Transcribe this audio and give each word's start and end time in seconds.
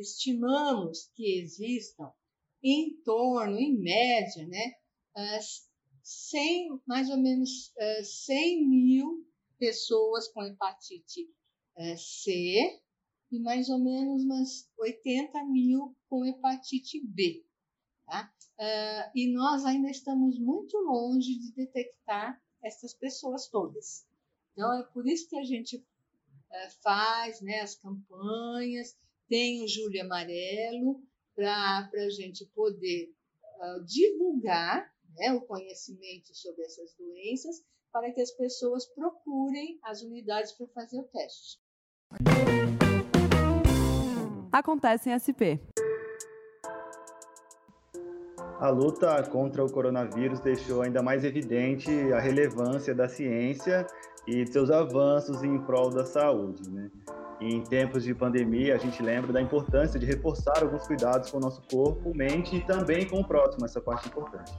estimamos 0.00 1.10
que 1.14 1.40
existam 1.40 2.12
em 2.62 2.94
torno, 3.04 3.58
em 3.58 3.78
média, 3.78 4.46
né, 4.46 4.74
100, 6.02 6.80
mais 6.86 7.08
ou 7.10 7.18
menos 7.18 7.72
100 8.26 8.68
mil 8.68 9.26
pessoas 9.58 10.28
com 10.28 10.42
hepatite 10.42 11.28
C 11.96 12.80
e 13.30 13.38
mais 13.38 13.68
ou 13.68 13.78
menos 13.78 14.24
umas 14.24 14.68
80 14.78 15.44
mil 15.44 15.96
com 16.08 16.24
hepatite 16.24 17.00
B. 17.06 17.44
Tá? 18.06 18.32
e 19.14 19.32
nós 19.32 19.64
ainda 19.64 19.88
estamos 19.88 20.38
muito 20.38 20.76
longe 20.78 21.38
de 21.38 21.52
detectar 21.52 22.42
essas 22.62 22.92
pessoas 22.92 23.48
todas. 23.48 24.06
Então, 24.52 24.80
é 24.80 24.82
por 24.92 25.06
isso 25.06 25.28
que 25.28 25.38
a 25.38 25.44
gente 25.44 25.82
faz 26.82 27.40
né, 27.40 27.60
as 27.60 27.76
campanhas, 27.76 28.98
tem 29.30 29.62
o 29.62 29.68
Júlio 29.68 30.02
Amarelo, 30.02 31.00
para 31.36 31.88
a 31.94 32.10
gente 32.10 32.44
poder 32.46 33.14
uh, 33.60 33.84
divulgar 33.84 34.92
né, 35.16 35.32
o 35.32 35.40
conhecimento 35.42 36.34
sobre 36.34 36.64
essas 36.64 36.92
doenças, 36.98 37.62
para 37.92 38.12
que 38.12 38.20
as 38.20 38.32
pessoas 38.32 38.86
procurem 38.86 39.78
as 39.84 40.02
unidades 40.02 40.52
para 40.52 40.66
fazer 40.74 40.98
o 40.98 41.04
teste. 41.04 41.58
Acontece 44.52 45.10
em 45.10 45.14
SP. 45.16 45.62
A 48.58 48.68
luta 48.68 49.22
contra 49.30 49.64
o 49.64 49.72
coronavírus 49.72 50.40
deixou 50.40 50.82
ainda 50.82 51.02
mais 51.02 51.24
evidente 51.24 51.90
a 52.12 52.18
relevância 52.18 52.94
da 52.94 53.08
ciência 53.08 53.86
e 54.26 54.44
seus 54.46 54.70
avanços 54.70 55.42
em 55.42 55.58
prol 55.64 55.88
da 55.88 56.04
saúde. 56.04 56.68
Né? 56.68 56.90
Em 57.40 57.62
tempos 57.62 58.04
de 58.04 58.14
pandemia, 58.14 58.74
a 58.74 58.78
gente 58.78 59.02
lembra 59.02 59.32
da 59.32 59.40
importância 59.40 59.98
de 59.98 60.04
reforçar 60.04 60.62
alguns 60.62 60.86
cuidados 60.86 61.30
com 61.30 61.38
o 61.38 61.40
nosso 61.40 61.62
corpo, 61.70 62.14
mente 62.14 62.56
e 62.56 62.60
também 62.60 63.08
com 63.08 63.20
o 63.20 63.24
próximo, 63.24 63.64
essa 63.64 63.80
parte 63.80 64.08
importante. 64.08 64.52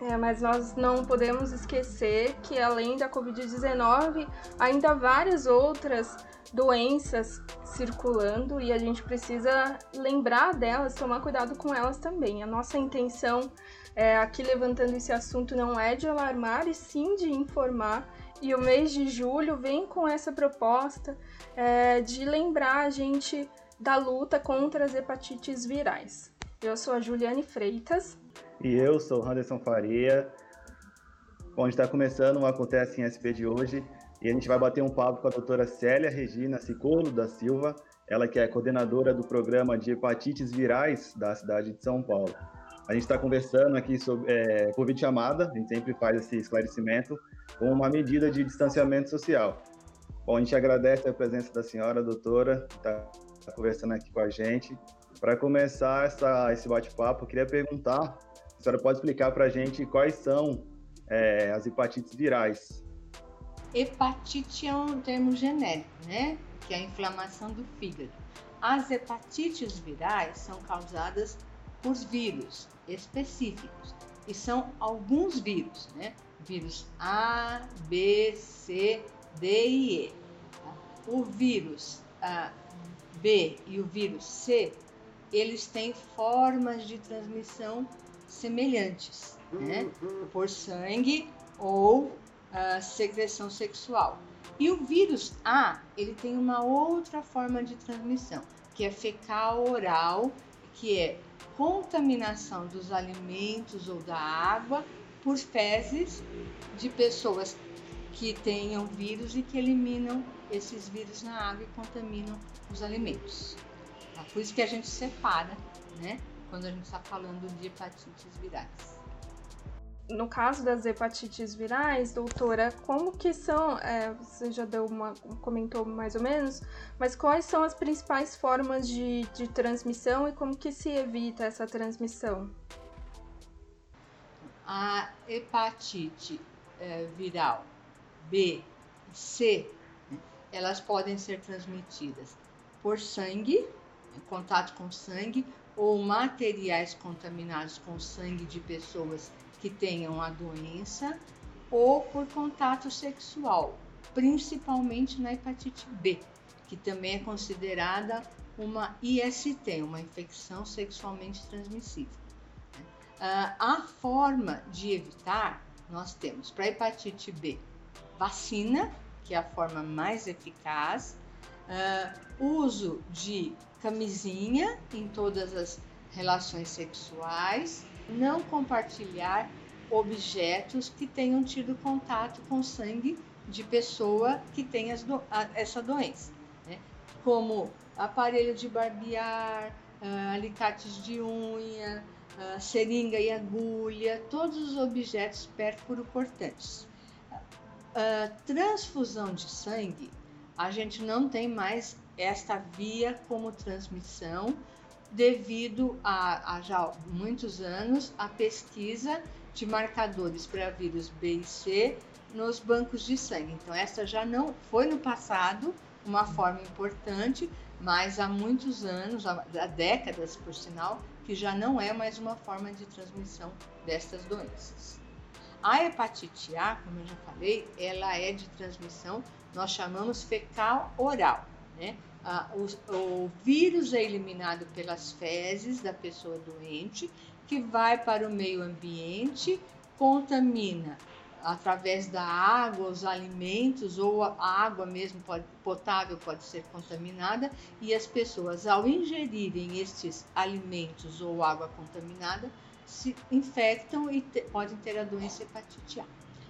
É, 0.00 0.16
mas 0.16 0.42
nós 0.42 0.74
não 0.74 1.04
podemos 1.04 1.52
esquecer 1.52 2.34
que 2.42 2.58
além 2.58 2.96
da 2.96 3.08
Covid-19, 3.08 4.26
ainda 4.58 4.90
há 4.90 4.94
várias 4.94 5.46
outras 5.46 6.16
doenças 6.52 7.42
circulando 7.64 8.60
e 8.60 8.72
a 8.72 8.78
gente 8.78 9.02
precisa 9.02 9.78
lembrar 9.94 10.54
delas, 10.54 10.94
tomar 10.94 11.20
cuidado 11.20 11.56
com 11.56 11.74
elas 11.74 11.98
também. 11.98 12.42
A 12.42 12.46
nossa 12.46 12.76
intenção 12.76 13.50
é, 13.94 14.18
aqui 14.18 14.42
levantando 14.42 14.94
esse 14.94 15.12
assunto 15.12 15.56
não 15.56 15.80
é 15.80 15.96
de 15.96 16.06
alarmar, 16.06 16.68
e 16.68 16.74
sim 16.74 17.16
de 17.16 17.30
informar 17.30 18.06
e 18.40 18.54
o 18.54 18.60
mês 18.60 18.92
de 18.92 19.08
julho 19.08 19.56
vem 19.56 19.86
com 19.86 20.06
essa 20.06 20.32
proposta 20.32 21.16
é, 21.54 22.00
de 22.00 22.24
lembrar 22.24 22.86
a 22.86 22.90
gente 22.90 23.48
da 23.78 23.96
luta 23.96 24.38
contra 24.38 24.84
as 24.84 24.94
hepatites 24.94 25.64
virais. 25.64 26.32
Eu 26.62 26.76
sou 26.76 26.94
a 26.94 27.00
Juliane 27.00 27.42
Freitas. 27.42 28.18
E 28.62 28.74
eu 28.74 28.98
sou 28.98 29.22
o 29.22 29.28
Anderson 29.28 29.58
Faria. 29.58 30.32
Onde 31.56 31.70
está 31.70 31.86
começando 31.86 32.38
o 32.38 32.46
Acontece 32.46 33.00
em 33.00 33.04
SP 33.08 33.32
de 33.32 33.46
hoje. 33.46 33.84
E 34.20 34.28
a 34.28 34.32
gente 34.32 34.48
vai 34.48 34.58
bater 34.58 34.82
um 34.82 34.88
papo 34.88 35.20
com 35.20 35.28
a 35.28 35.30
doutora 35.30 35.66
Célia 35.66 36.10
Regina 36.10 36.58
Cicolo 36.58 37.10
da 37.10 37.28
Silva, 37.28 37.76
ela 38.08 38.26
que 38.26 38.38
é 38.38 38.48
coordenadora 38.48 39.12
do 39.12 39.26
programa 39.26 39.76
de 39.76 39.92
hepatites 39.92 40.50
virais 40.50 41.14
da 41.16 41.34
cidade 41.34 41.72
de 41.72 41.82
São 41.82 42.02
Paulo. 42.02 42.34
A 42.88 42.92
gente 42.92 43.02
está 43.02 43.18
conversando 43.18 43.76
aqui 43.76 43.98
sobre 43.98 44.32
é, 44.32 44.72
por 44.72 44.86
chamada, 44.96 45.50
a 45.50 45.54
gente 45.54 45.68
sempre 45.68 45.92
faz 45.94 46.16
esse 46.16 46.36
esclarecimento, 46.36 47.18
com 47.58 47.70
uma 47.72 47.88
medida 47.88 48.30
de 48.30 48.44
distanciamento 48.44 49.10
social. 49.10 49.62
Bom, 50.24 50.36
a 50.36 50.40
gente 50.40 50.54
agradece 50.54 51.08
a 51.08 51.12
presença 51.12 51.52
da 51.52 51.62
senhora, 51.62 52.02
doutora, 52.02 52.66
que 52.68 52.76
está 52.76 53.52
conversando 53.54 53.94
aqui 53.94 54.10
com 54.10 54.20
a 54.20 54.28
gente. 54.28 54.76
Para 55.20 55.36
começar 55.36 56.06
essa, 56.06 56.52
esse 56.52 56.68
bate-papo, 56.68 57.26
queria 57.26 57.46
perguntar, 57.46 58.18
a 58.58 58.62
senhora 58.62 58.82
pode 58.82 58.98
explicar 58.98 59.30
para 59.30 59.44
a 59.44 59.48
gente 59.48 59.86
quais 59.86 60.14
são 60.16 60.64
é, 61.06 61.52
as 61.52 61.66
hepatites 61.66 62.14
virais? 62.14 62.84
Hepatite 63.72 64.66
é 64.66 64.74
um 64.74 65.00
termo 65.00 65.34
genérico, 65.34 65.88
né? 66.06 66.36
Que 66.66 66.74
é 66.74 66.78
a 66.78 66.80
inflamação 66.80 67.52
do 67.52 67.64
fígado. 67.78 68.10
As 68.60 68.90
hepatites 68.90 69.78
virais 69.78 70.38
são 70.38 70.60
causadas 70.62 71.38
por 71.82 71.94
vírus 71.94 72.68
específicos, 72.88 73.94
e 74.26 74.34
são 74.34 74.72
alguns 74.80 75.38
vírus, 75.38 75.88
né? 75.94 76.14
Vírus 76.46 76.86
A, 76.98 77.62
B, 77.88 78.34
C, 78.36 79.02
D 79.38 79.66
e 79.66 80.06
E. 80.06 80.12
Tá? 80.62 80.74
O 81.08 81.22
vírus 81.24 82.00
A, 82.22 82.52
B 83.20 83.56
e 83.66 83.80
o 83.80 83.84
vírus 83.84 84.24
C, 84.24 84.72
eles 85.32 85.66
têm 85.66 85.92
formas 86.14 86.86
de 86.86 86.98
transmissão 86.98 87.86
semelhantes, 88.28 89.36
né? 89.52 89.90
Por 90.32 90.48
sangue 90.48 91.28
ou 91.58 92.04
uh, 92.04 92.82
secreção 92.82 93.50
sexual. 93.50 94.18
E 94.58 94.70
o 94.70 94.84
vírus 94.84 95.34
A, 95.44 95.80
ele 95.96 96.14
tem 96.14 96.36
uma 96.36 96.62
outra 96.62 97.22
forma 97.22 97.62
de 97.62 97.74
transmissão, 97.76 98.42
que 98.74 98.84
é 98.84 98.90
fecal 98.90 99.68
oral, 99.68 100.30
que 100.74 100.98
é 100.98 101.18
contaminação 101.56 102.66
dos 102.66 102.92
alimentos 102.92 103.88
ou 103.88 104.00
da 104.02 104.16
água 104.16 104.84
por 105.26 105.36
fezes 105.36 106.22
de 106.78 106.88
pessoas 106.88 107.56
que 108.12 108.32
tenham 108.32 108.86
vírus 108.86 109.34
e 109.34 109.42
que 109.42 109.58
eliminam 109.58 110.24
esses 110.52 110.88
vírus 110.88 111.24
na 111.24 111.50
água 111.50 111.64
e 111.64 111.66
contaminam 111.74 112.38
os 112.70 112.80
alimentos. 112.80 113.56
É 114.16 114.22
por 114.32 114.40
isso 114.40 114.54
que 114.54 114.62
a 114.62 114.66
gente 114.66 114.86
separa, 114.86 115.56
né? 116.00 116.20
Quando 116.48 116.66
a 116.66 116.70
gente 116.70 116.84
está 116.84 117.00
falando 117.00 117.44
de 117.58 117.66
hepatites 117.66 118.36
virais 118.40 118.96
no 120.08 120.28
caso 120.28 120.64
das 120.64 120.86
hepatites 120.86 121.54
virais, 121.54 122.12
doutora, 122.12 122.72
como 122.86 123.10
que 123.10 123.34
são, 123.34 123.76
é, 123.78 124.14
você 124.14 124.52
já 124.52 124.64
deu 124.64 124.86
uma, 124.86 125.14
comentou 125.40 125.84
mais 125.84 126.14
ou 126.14 126.22
menos, 126.22 126.62
mas 126.96 127.16
quais 127.16 127.44
são 127.44 127.64
as 127.64 127.74
principais 127.74 128.36
formas 128.36 128.86
de, 128.86 129.22
de 129.34 129.48
transmissão 129.48 130.28
e 130.28 130.32
como 130.32 130.56
que 130.56 130.70
se 130.70 130.90
evita 130.90 131.44
essa 131.44 131.66
transmissão? 131.66 132.50
A 134.66 135.10
hepatite 135.28 136.40
é, 136.80 137.06
viral 137.16 137.64
B 138.28 138.62
e 139.12 139.16
C, 139.16 139.70
elas 140.50 140.80
podem 140.80 141.16
ser 141.16 141.40
transmitidas 141.40 142.36
por 142.82 142.98
sangue, 142.98 143.66
contato 144.28 144.74
com 144.74 144.90
sangue, 144.90 145.46
ou 145.76 146.02
materiais 146.02 146.94
contaminados 146.94 147.78
com 147.78 148.00
sangue 148.00 148.44
de 148.44 148.58
pessoas 148.60 149.30
que 149.60 149.70
tenham 149.70 150.20
a 150.20 150.30
doença 150.30 151.18
ou 151.70 152.00
por 152.00 152.26
contato 152.28 152.90
sexual, 152.90 153.78
principalmente 154.14 155.20
na 155.20 155.32
hepatite 155.32 155.86
B, 156.00 156.18
que 156.68 156.76
também 156.76 157.16
é 157.16 157.18
considerada 157.18 158.22
uma 158.56 158.96
IST, 159.02 159.82
uma 159.82 160.00
infecção 160.00 160.64
sexualmente 160.64 161.46
transmissível. 161.46 162.25
Uh, 163.16 163.54
a 163.58 163.86
forma 164.00 164.62
de 164.70 164.92
evitar, 164.92 165.64
nós 165.90 166.14
temos 166.14 166.50
para 166.50 166.66
hepatite 166.66 167.32
B 167.32 167.58
vacina, 168.18 168.90
que 169.24 169.34
é 169.34 169.38
a 169.38 169.42
forma 169.42 169.82
mais 169.82 170.26
eficaz, 170.26 171.16
uh, 171.68 172.44
uso 172.44 173.02
de 173.10 173.52
camisinha 173.82 174.78
em 174.92 175.08
todas 175.08 175.54
as 175.54 175.80
relações 176.12 176.68
sexuais, 176.68 177.86
não 178.08 178.42
compartilhar 178.42 179.48
objetos 179.90 180.88
que 180.88 181.06
tenham 181.06 181.44
tido 181.44 181.74
contato 181.82 182.40
com 182.48 182.62
sangue 182.62 183.18
de 183.48 183.62
pessoa 183.62 184.40
que 184.54 184.64
tem 184.64 184.94
do, 185.04 185.22
a, 185.30 185.46
essa 185.54 185.82
doença, 185.82 186.32
né? 186.66 186.78
como 187.22 187.70
aparelho 187.96 188.54
de 188.54 188.68
barbear, 188.68 189.72
uh, 190.02 190.34
alicates 190.34 191.02
de 191.04 191.20
unha, 191.20 192.02
seringa 192.60 193.18
e 193.18 193.30
agulha, 193.30 194.22
todos 194.30 194.56
os 194.56 194.76
objetos 194.76 195.48
pérfuro-cortantes. 195.56 196.86
Uh, 197.32 198.30
transfusão 198.44 199.32
de 199.32 199.48
sangue, 199.48 200.10
a 200.56 200.70
gente 200.70 201.02
não 201.02 201.28
tem 201.28 201.48
mais 201.48 201.96
esta 202.16 202.58
via 202.76 203.18
como 203.28 203.52
transmissão, 203.52 204.54
devido 205.10 205.98
a, 206.04 206.56
a 206.56 206.60
já 206.60 206.92
muitos 207.06 207.60
anos 207.60 208.12
a 208.18 208.28
pesquisa 208.28 209.22
de 209.54 209.64
marcadores 209.64 210.46
para 210.46 210.70
vírus 210.70 211.08
B 211.08 211.36
e 211.36 211.44
C 211.44 211.96
nos 212.34 212.58
bancos 212.58 213.06
de 213.06 213.16
sangue. 213.16 213.52
Então, 213.52 213.74
essa 213.74 214.06
já 214.06 214.26
não 214.26 214.54
foi 214.70 214.86
no 214.86 214.98
passado 214.98 215.74
uma 216.04 216.24
forma 216.24 216.60
importante, 216.62 217.48
mas 217.80 218.20
há 218.20 218.28
muitos 218.28 218.84
anos, 218.84 219.26
há 219.26 219.66
décadas 219.66 220.36
por 220.36 220.54
sinal, 220.54 221.00
que 221.26 221.34
já 221.34 221.54
não 221.54 221.80
é 221.80 221.92
mais 221.92 222.18
uma 222.18 222.36
forma 222.36 222.72
de 222.72 222.86
transmissão 222.86 223.52
destas 223.84 224.24
doenças. 224.24 224.98
A 225.60 225.84
hepatite 225.84 226.54
A, 226.56 226.76
como 226.76 227.00
eu 227.00 227.06
já 227.06 227.16
falei, 227.16 227.68
ela 227.76 228.16
é 228.16 228.32
de 228.32 228.48
transmissão, 228.50 229.24
nós 229.52 229.72
chamamos 229.72 230.22
fecal 230.22 230.94
oral, 230.96 231.44
né? 231.76 231.96
ah, 232.24 232.48
o, 232.54 232.92
o 232.94 233.30
vírus 233.44 233.92
é 233.92 234.02
eliminado 234.02 234.66
pelas 234.74 235.12
fezes 235.12 235.80
da 235.80 235.92
pessoa 235.92 236.38
doente, 236.38 237.10
que 237.46 237.60
vai 237.60 237.96
para 237.96 238.26
o 238.26 238.30
meio 238.30 238.62
ambiente, 238.62 239.60
contamina 239.96 240.98
através 241.46 242.08
da 242.08 242.24
água, 242.24 242.88
os 242.88 243.04
alimentos 243.04 243.98
ou 243.98 244.24
a 244.24 244.36
água 244.36 244.84
mesmo 244.84 245.20
pode, 245.20 245.44
potável 245.62 246.16
pode 246.16 246.42
ser 246.42 246.64
contaminada 246.72 247.52
e 247.80 247.94
as 247.94 248.04
pessoas 248.04 248.66
ao 248.66 248.86
ingerirem 248.88 249.78
estes 249.78 250.26
alimentos 250.34 251.20
ou 251.20 251.44
água 251.44 251.68
contaminada 251.76 252.50
se 252.84 253.14
infectam 253.30 254.10
e 254.10 254.22
te, 254.22 254.40
podem 254.42 254.76
ter 254.78 254.98
a 254.98 255.04
doença 255.04 255.44
hepatite 255.44 256.00
A. 256.00 256.04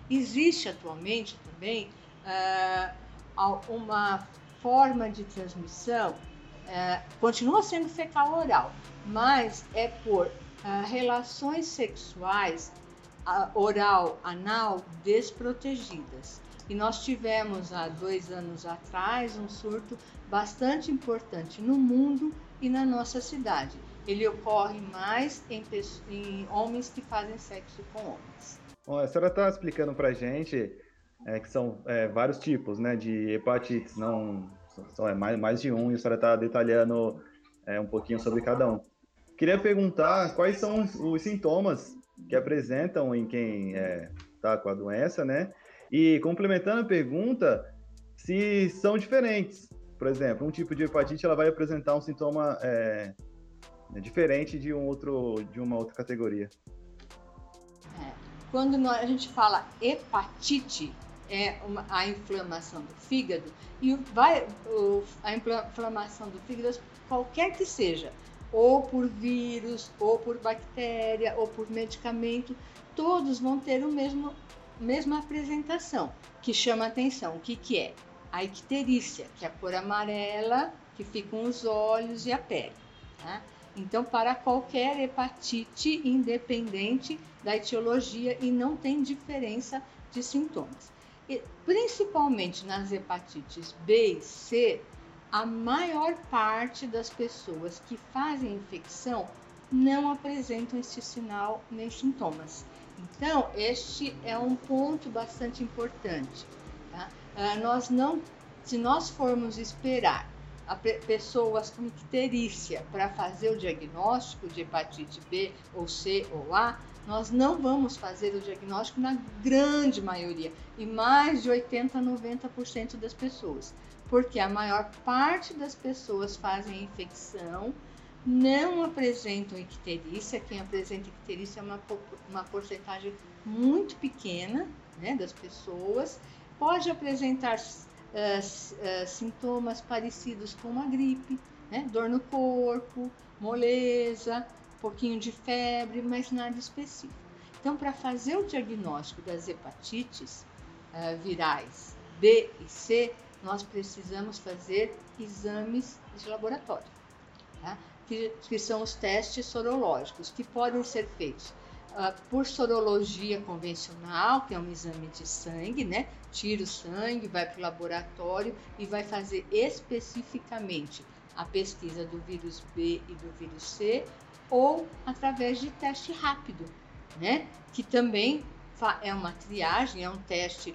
Existe 0.09 0.71
atualmente 0.71 1.37
também 1.45 1.91
uh, 2.25 3.61
uma 3.69 4.27
forma 4.63 5.11
de 5.11 5.25
transmissão, 5.25 6.13
uh, 6.13 7.19
continua 7.21 7.63
sendo 7.63 7.87
fecal 7.87 8.39
oral, 8.39 8.73
mas 9.05 9.67
é 9.75 9.89
por 9.89 10.27
uh, 10.29 10.87
relações 10.87 11.67
sexuais 11.67 12.73
oral, 13.55 14.19
anal 14.23 14.83
desprotegidas. 15.03 16.41
E 16.69 16.75
nós 16.75 17.05
tivemos 17.05 17.73
há 17.73 17.89
dois 17.89 18.31
anos 18.31 18.67
atrás 18.67 19.37
um 19.37 19.49
surto 19.49 19.97
bastante 20.29 20.91
importante 20.91 21.61
no 21.63 21.77
mundo 21.77 22.35
e 22.61 22.69
na 22.69 22.85
nossa 22.85 23.21
cidade. 23.21 23.77
Ele 24.07 24.27
ocorre 24.27 24.81
mais 24.81 25.43
em, 25.51 25.63
em 26.11 26.49
homens 26.51 26.89
que 26.89 27.01
fazem 27.01 27.39
sexo 27.39 27.83
com 27.93 28.01
homens. 28.01 28.61
Bom, 28.87 28.99
a 28.99 29.07
senhora 29.07 29.29
está 29.29 29.49
explicando 29.49 29.95
para 29.95 30.13
gente 30.13 30.73
é, 31.25 31.41
que 31.41 31.49
são 31.49 31.79
é, 31.87 32.07
vários 32.09 32.39
tipos 32.39 32.79
né, 32.79 32.97
de 32.97 33.31
hepatites, 33.31 33.97
não 33.97 34.51
são 34.95 35.09
é 35.09 35.15
mais, 35.15 35.39
mais 35.39 35.61
de 35.61 35.73
um, 35.73 35.91
e 35.91 35.95
a 35.95 35.99
senhora 35.99 36.17
está 36.17 36.37
detalhando 36.37 37.21
é, 37.65 37.81
um 37.81 37.87
pouquinho 37.87 38.21
sobre 38.21 38.43
cada 38.43 38.71
um. 38.71 38.81
Queria 39.37 39.59
perguntar 39.59 40.35
quais 40.35 40.59
são 40.59 40.85
os 40.85 41.23
sintomas 41.23 41.96
que 42.29 42.35
apresentam 42.35 43.15
em 43.15 43.27
quem 43.27 43.75
está 44.35 44.53
é, 44.53 44.57
com 44.57 44.69
a 44.69 44.75
doença, 44.75 45.25
né? 45.25 45.53
E 45.91 46.19
complementando 46.21 46.81
a 46.81 46.85
pergunta, 46.85 47.65
se 48.17 48.71
são 48.71 48.99
diferentes. 48.99 49.69
Por 49.99 50.09
exemplo, 50.09 50.47
um 50.47 50.51
tipo 50.51 50.75
de 50.75 50.85
hepatite 50.85 51.25
ela 51.25 51.37
vai 51.37 51.49
apresentar 51.49 51.95
um 51.95 52.01
sintoma 52.01 52.59
é, 52.63 53.15
diferente 54.01 54.59
de 54.59 54.73
um 54.75 54.87
outro 54.87 55.37
de 55.53 55.61
uma 55.61 55.77
outra 55.77 55.95
categoria. 55.95 56.51
É, 58.01 58.13
quando 58.51 58.77
a 58.89 59.07
gente 59.07 59.29
fala 59.29 59.67
hepatite, 59.81 60.93
é 61.31 61.57
uma, 61.67 61.85
a 61.89 62.07
inflamação 62.07 62.83
do 62.83 62.95
fígado 62.95 63.51
e 63.81 63.95
vai 64.15 64.47
o, 64.67 65.03
a 65.23 65.35
inflamação 65.35 66.29
do 66.29 66.39
fígado 66.41 66.79
qualquer 67.09 67.57
que 67.57 67.65
seja 67.65 68.13
ou 68.53 68.83
por 68.83 69.07
vírus, 69.07 69.91
ou 69.99 70.19
por 70.19 70.39
bactéria, 70.39 71.35
ou 71.37 71.47
por 71.49 71.71
medicamento, 71.71 72.57
todos 72.95 73.39
vão 73.39 73.59
ter 73.59 73.85
o 73.85 73.89
mesmo 73.91 74.33
mesma 74.79 75.21
apresentação, 75.21 76.13
que 76.43 76.53
chama 76.53 76.87
atenção. 76.87 77.37
O 77.37 77.41
que, 77.41 77.57
que 77.57 77.79
é? 77.79 77.95
A 78.31 78.45
icterícia, 78.45 79.27
que 79.39 79.45
é 79.45 79.49
a 79.49 79.51
cor 79.51 79.75
amarela, 79.75 80.73
que 80.97 81.05
ficam 81.05 81.45
os 81.45 81.65
olhos 81.65 82.27
e 82.27 82.33
a 82.33 82.39
pele. 82.39 82.73
Tá? 83.23 83.43
Então, 83.77 84.05
para 84.05 84.35
qualquer 84.35 84.99
hepatite, 85.01 86.01
independente 86.05 87.19
da 87.43 87.57
etiologia, 87.57 88.37
e 88.41 88.51
não 88.51 88.77
tem 88.77 89.03
diferença 89.03 89.83
de 90.13 90.23
sintomas. 90.23 90.93
E, 91.29 91.43
principalmente 91.65 92.65
nas 92.65 92.93
hepatites 92.93 93.75
B 93.85 94.19
e 94.19 94.23
C, 94.23 94.81
a 95.31 95.45
maior 95.45 96.15
parte 96.31 96.87
das 96.87 97.11
pessoas 97.11 97.83
que 97.89 97.97
fazem 98.13 98.55
infecção 98.55 99.29
não 99.71 100.13
apresentam 100.13 100.79
este 100.79 101.03
sinal 101.03 101.63
nem 101.71 101.91
sintomas. 101.91 102.65
Então, 102.99 103.51
este 103.55 104.17
é 104.25 104.39
um 104.39 104.55
ponto 104.55 105.09
bastante 105.09 105.63
importante. 105.63 106.47
Tá? 106.93 107.09
Ah, 107.37 107.57
nós 107.57 107.91
não, 107.91 108.23
se 108.65 108.79
nós 108.79 109.11
formos 109.11 109.59
esperar 109.59 110.27
a 110.67 110.75
pessoas 110.75 111.71
com 111.71 111.87
icterícia 111.87 112.85
para 112.91 113.09
fazer 113.11 113.51
o 113.51 113.59
diagnóstico 113.59 114.49
de 114.49 114.63
hepatite 114.63 115.21
B 115.31 115.53
ou 115.75 115.87
C 115.87 116.27
ou 116.33 116.55
A, 116.55 116.79
nós 117.07 117.31
não 117.31 117.57
vamos 117.61 117.97
fazer 117.97 118.35
o 118.35 118.41
diagnóstico 118.41 119.01
na 119.01 119.17
grande 119.43 120.03
maioria, 120.03 120.53
e 120.77 120.85
mais 120.85 121.43
de 121.43 121.51
80 121.51 121.99
a 121.99 122.03
90% 122.03 122.97
das 122.97 123.15
pessoas 123.15 123.73
porque 124.09 124.39
a 124.39 124.49
maior 124.49 124.91
parte 125.05 125.55
das 125.55 125.75
pessoas 125.75 126.37
fazem 126.37 126.85
infecção, 126.85 127.75
não 128.25 128.85
apresentam 128.85 129.59
icterícia. 129.59 130.41
Quem 130.41 130.61
apresenta 130.61 131.09
icterícia 131.09 131.61
é 131.61 131.63
uma, 131.63 131.81
uma 132.29 132.45
porcentagem 132.45 133.15
muito 133.45 133.97
pequena 133.97 134.69
né, 135.01 135.15
das 135.15 135.33
pessoas. 135.33 136.19
Pode 136.59 136.91
apresentar 136.91 137.57
uh, 137.57 137.59
uh, 137.59 139.07
sintomas 139.07 139.81
parecidos 139.81 140.55
com 140.61 140.69
uma 140.69 140.87
gripe, 140.87 141.39
né, 141.71 141.87
dor 141.93 142.09
no 142.09 142.21
corpo, 142.21 143.11
moleza, 143.41 144.47
um 144.79 144.81
pouquinho 144.81 145.21
de 145.21 145.31
febre, 145.31 146.03
mas 146.03 146.31
nada 146.31 146.59
específico. 146.59 147.15
Então, 147.61 147.77
para 147.77 147.93
fazer 147.93 148.37
o 148.37 148.45
diagnóstico 148.45 149.23
das 149.23 149.49
hepatites 149.49 150.45
uh, 150.95 151.17
virais 151.23 151.97
B 152.21 152.49
e 152.61 152.71
C, 152.71 153.13
nós 153.47 153.63
precisamos 153.63 154.39
fazer 154.39 154.99
exames 155.21 155.97
de 156.19 156.29
laboratório, 156.29 156.85
tá? 157.63 157.79
que, 158.09 158.33
que, 158.49 158.59
são 158.59 158.83
os 158.83 158.95
testes 158.95 159.47
sorológicos, 159.47 160.31
que 160.31 160.43
podem 160.43 160.83
ser 160.83 161.09
feitos 161.17 161.51
uh, 161.93 162.13
por 162.29 162.45
sorologia 162.45 163.41
convencional, 163.41 164.43
que 164.47 164.55
é 164.55 164.59
um 164.59 164.69
exame 164.71 165.07
de 165.09 165.27
sangue, 165.27 165.85
né? 165.85 166.09
Tira 166.33 166.65
o 166.65 166.67
sangue, 166.67 167.29
vai 167.29 167.47
para 167.47 167.59
o 167.59 167.63
laboratório 167.63 168.53
e 168.81 168.85
vai 168.85 169.05
fazer 169.05 169.47
especificamente 169.53 171.05
a 171.37 171.45
pesquisa 171.45 172.05
do 172.05 172.19
vírus 172.19 172.65
B 172.75 173.01
e 173.09 173.15
do 173.15 173.33
vírus 173.39 173.63
C, 173.63 174.05
ou 174.51 174.89
através 175.05 175.61
de 175.61 175.71
teste 175.71 176.13
rápido, 176.13 176.65
né? 177.21 177.47
Que 177.73 177.85
também 177.85 178.45
é 179.03 179.15
uma 179.15 179.33
triagem, 179.33 180.03
é 180.03 180.11
um 180.11 180.19
teste 180.19 180.75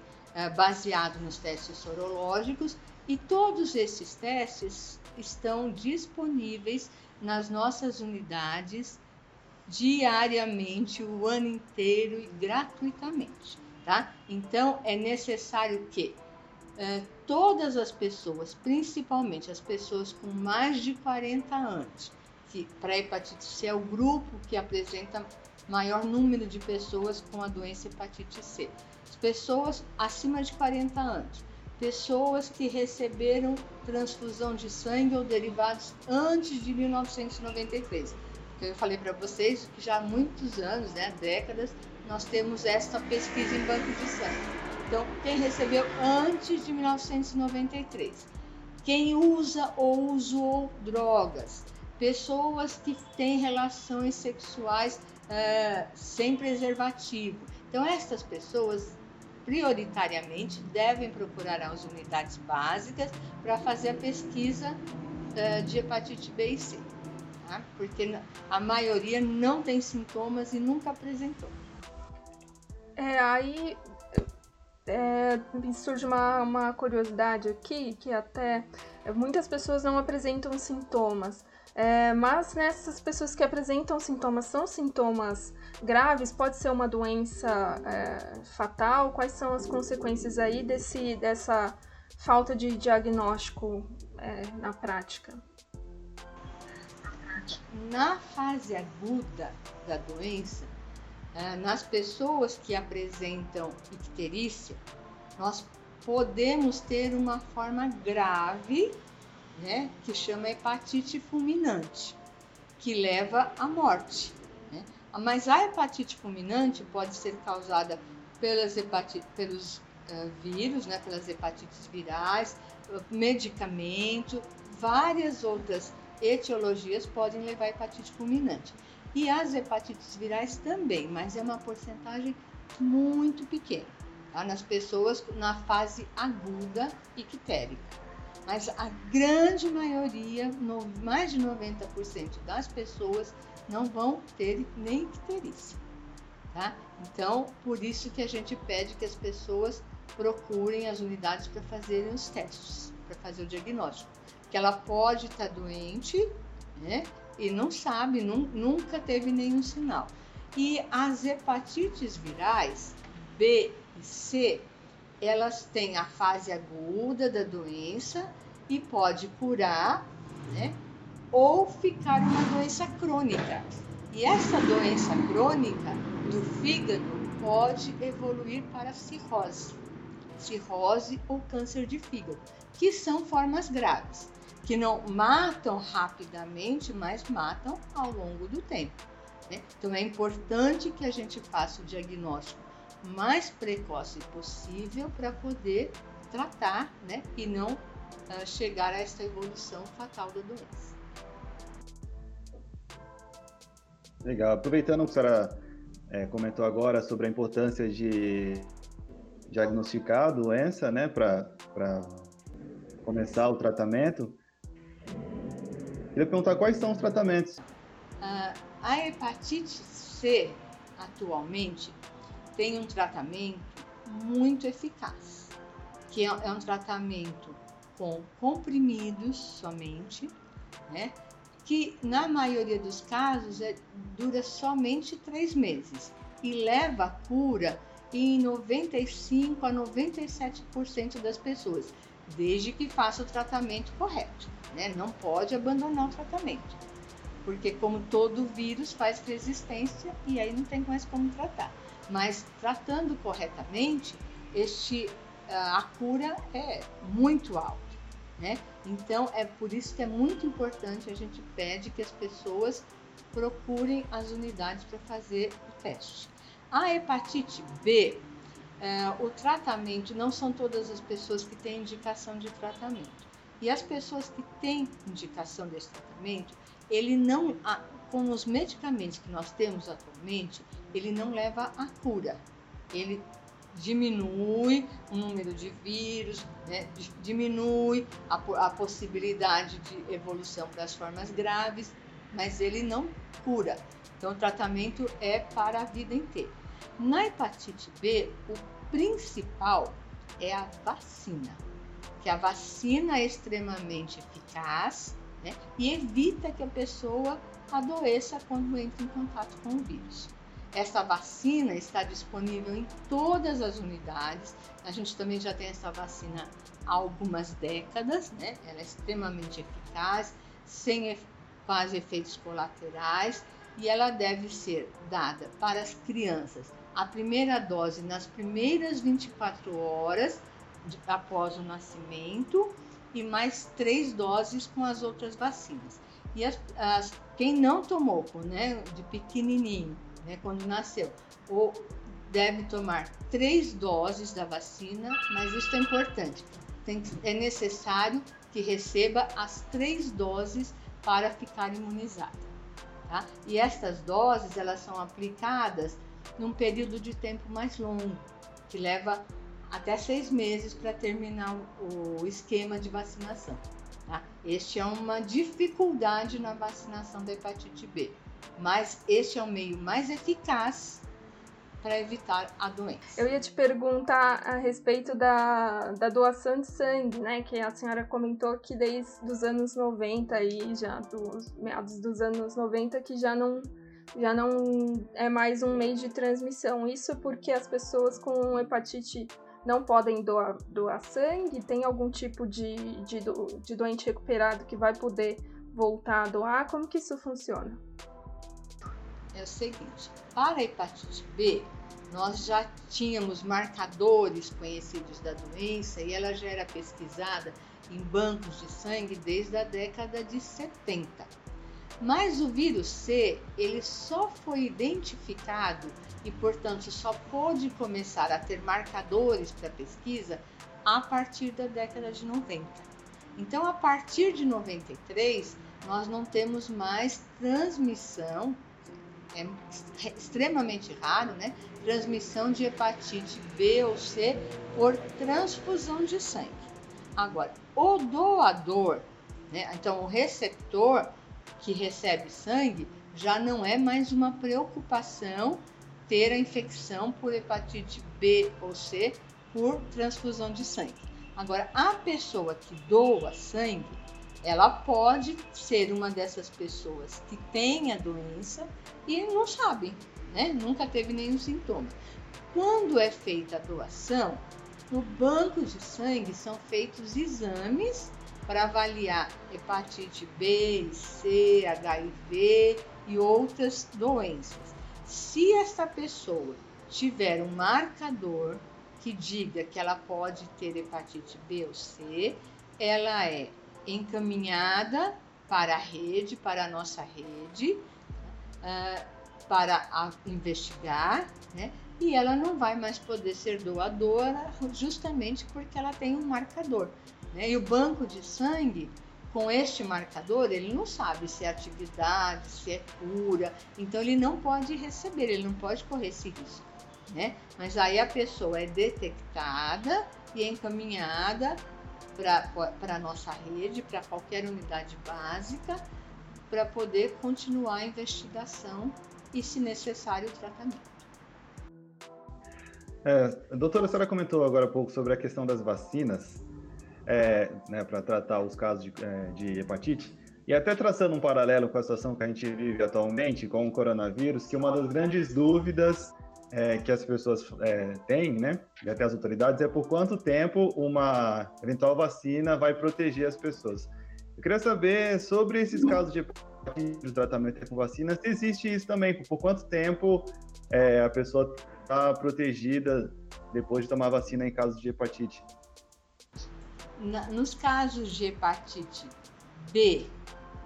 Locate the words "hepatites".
121.28-121.88, 129.54-130.16, 161.24-162.18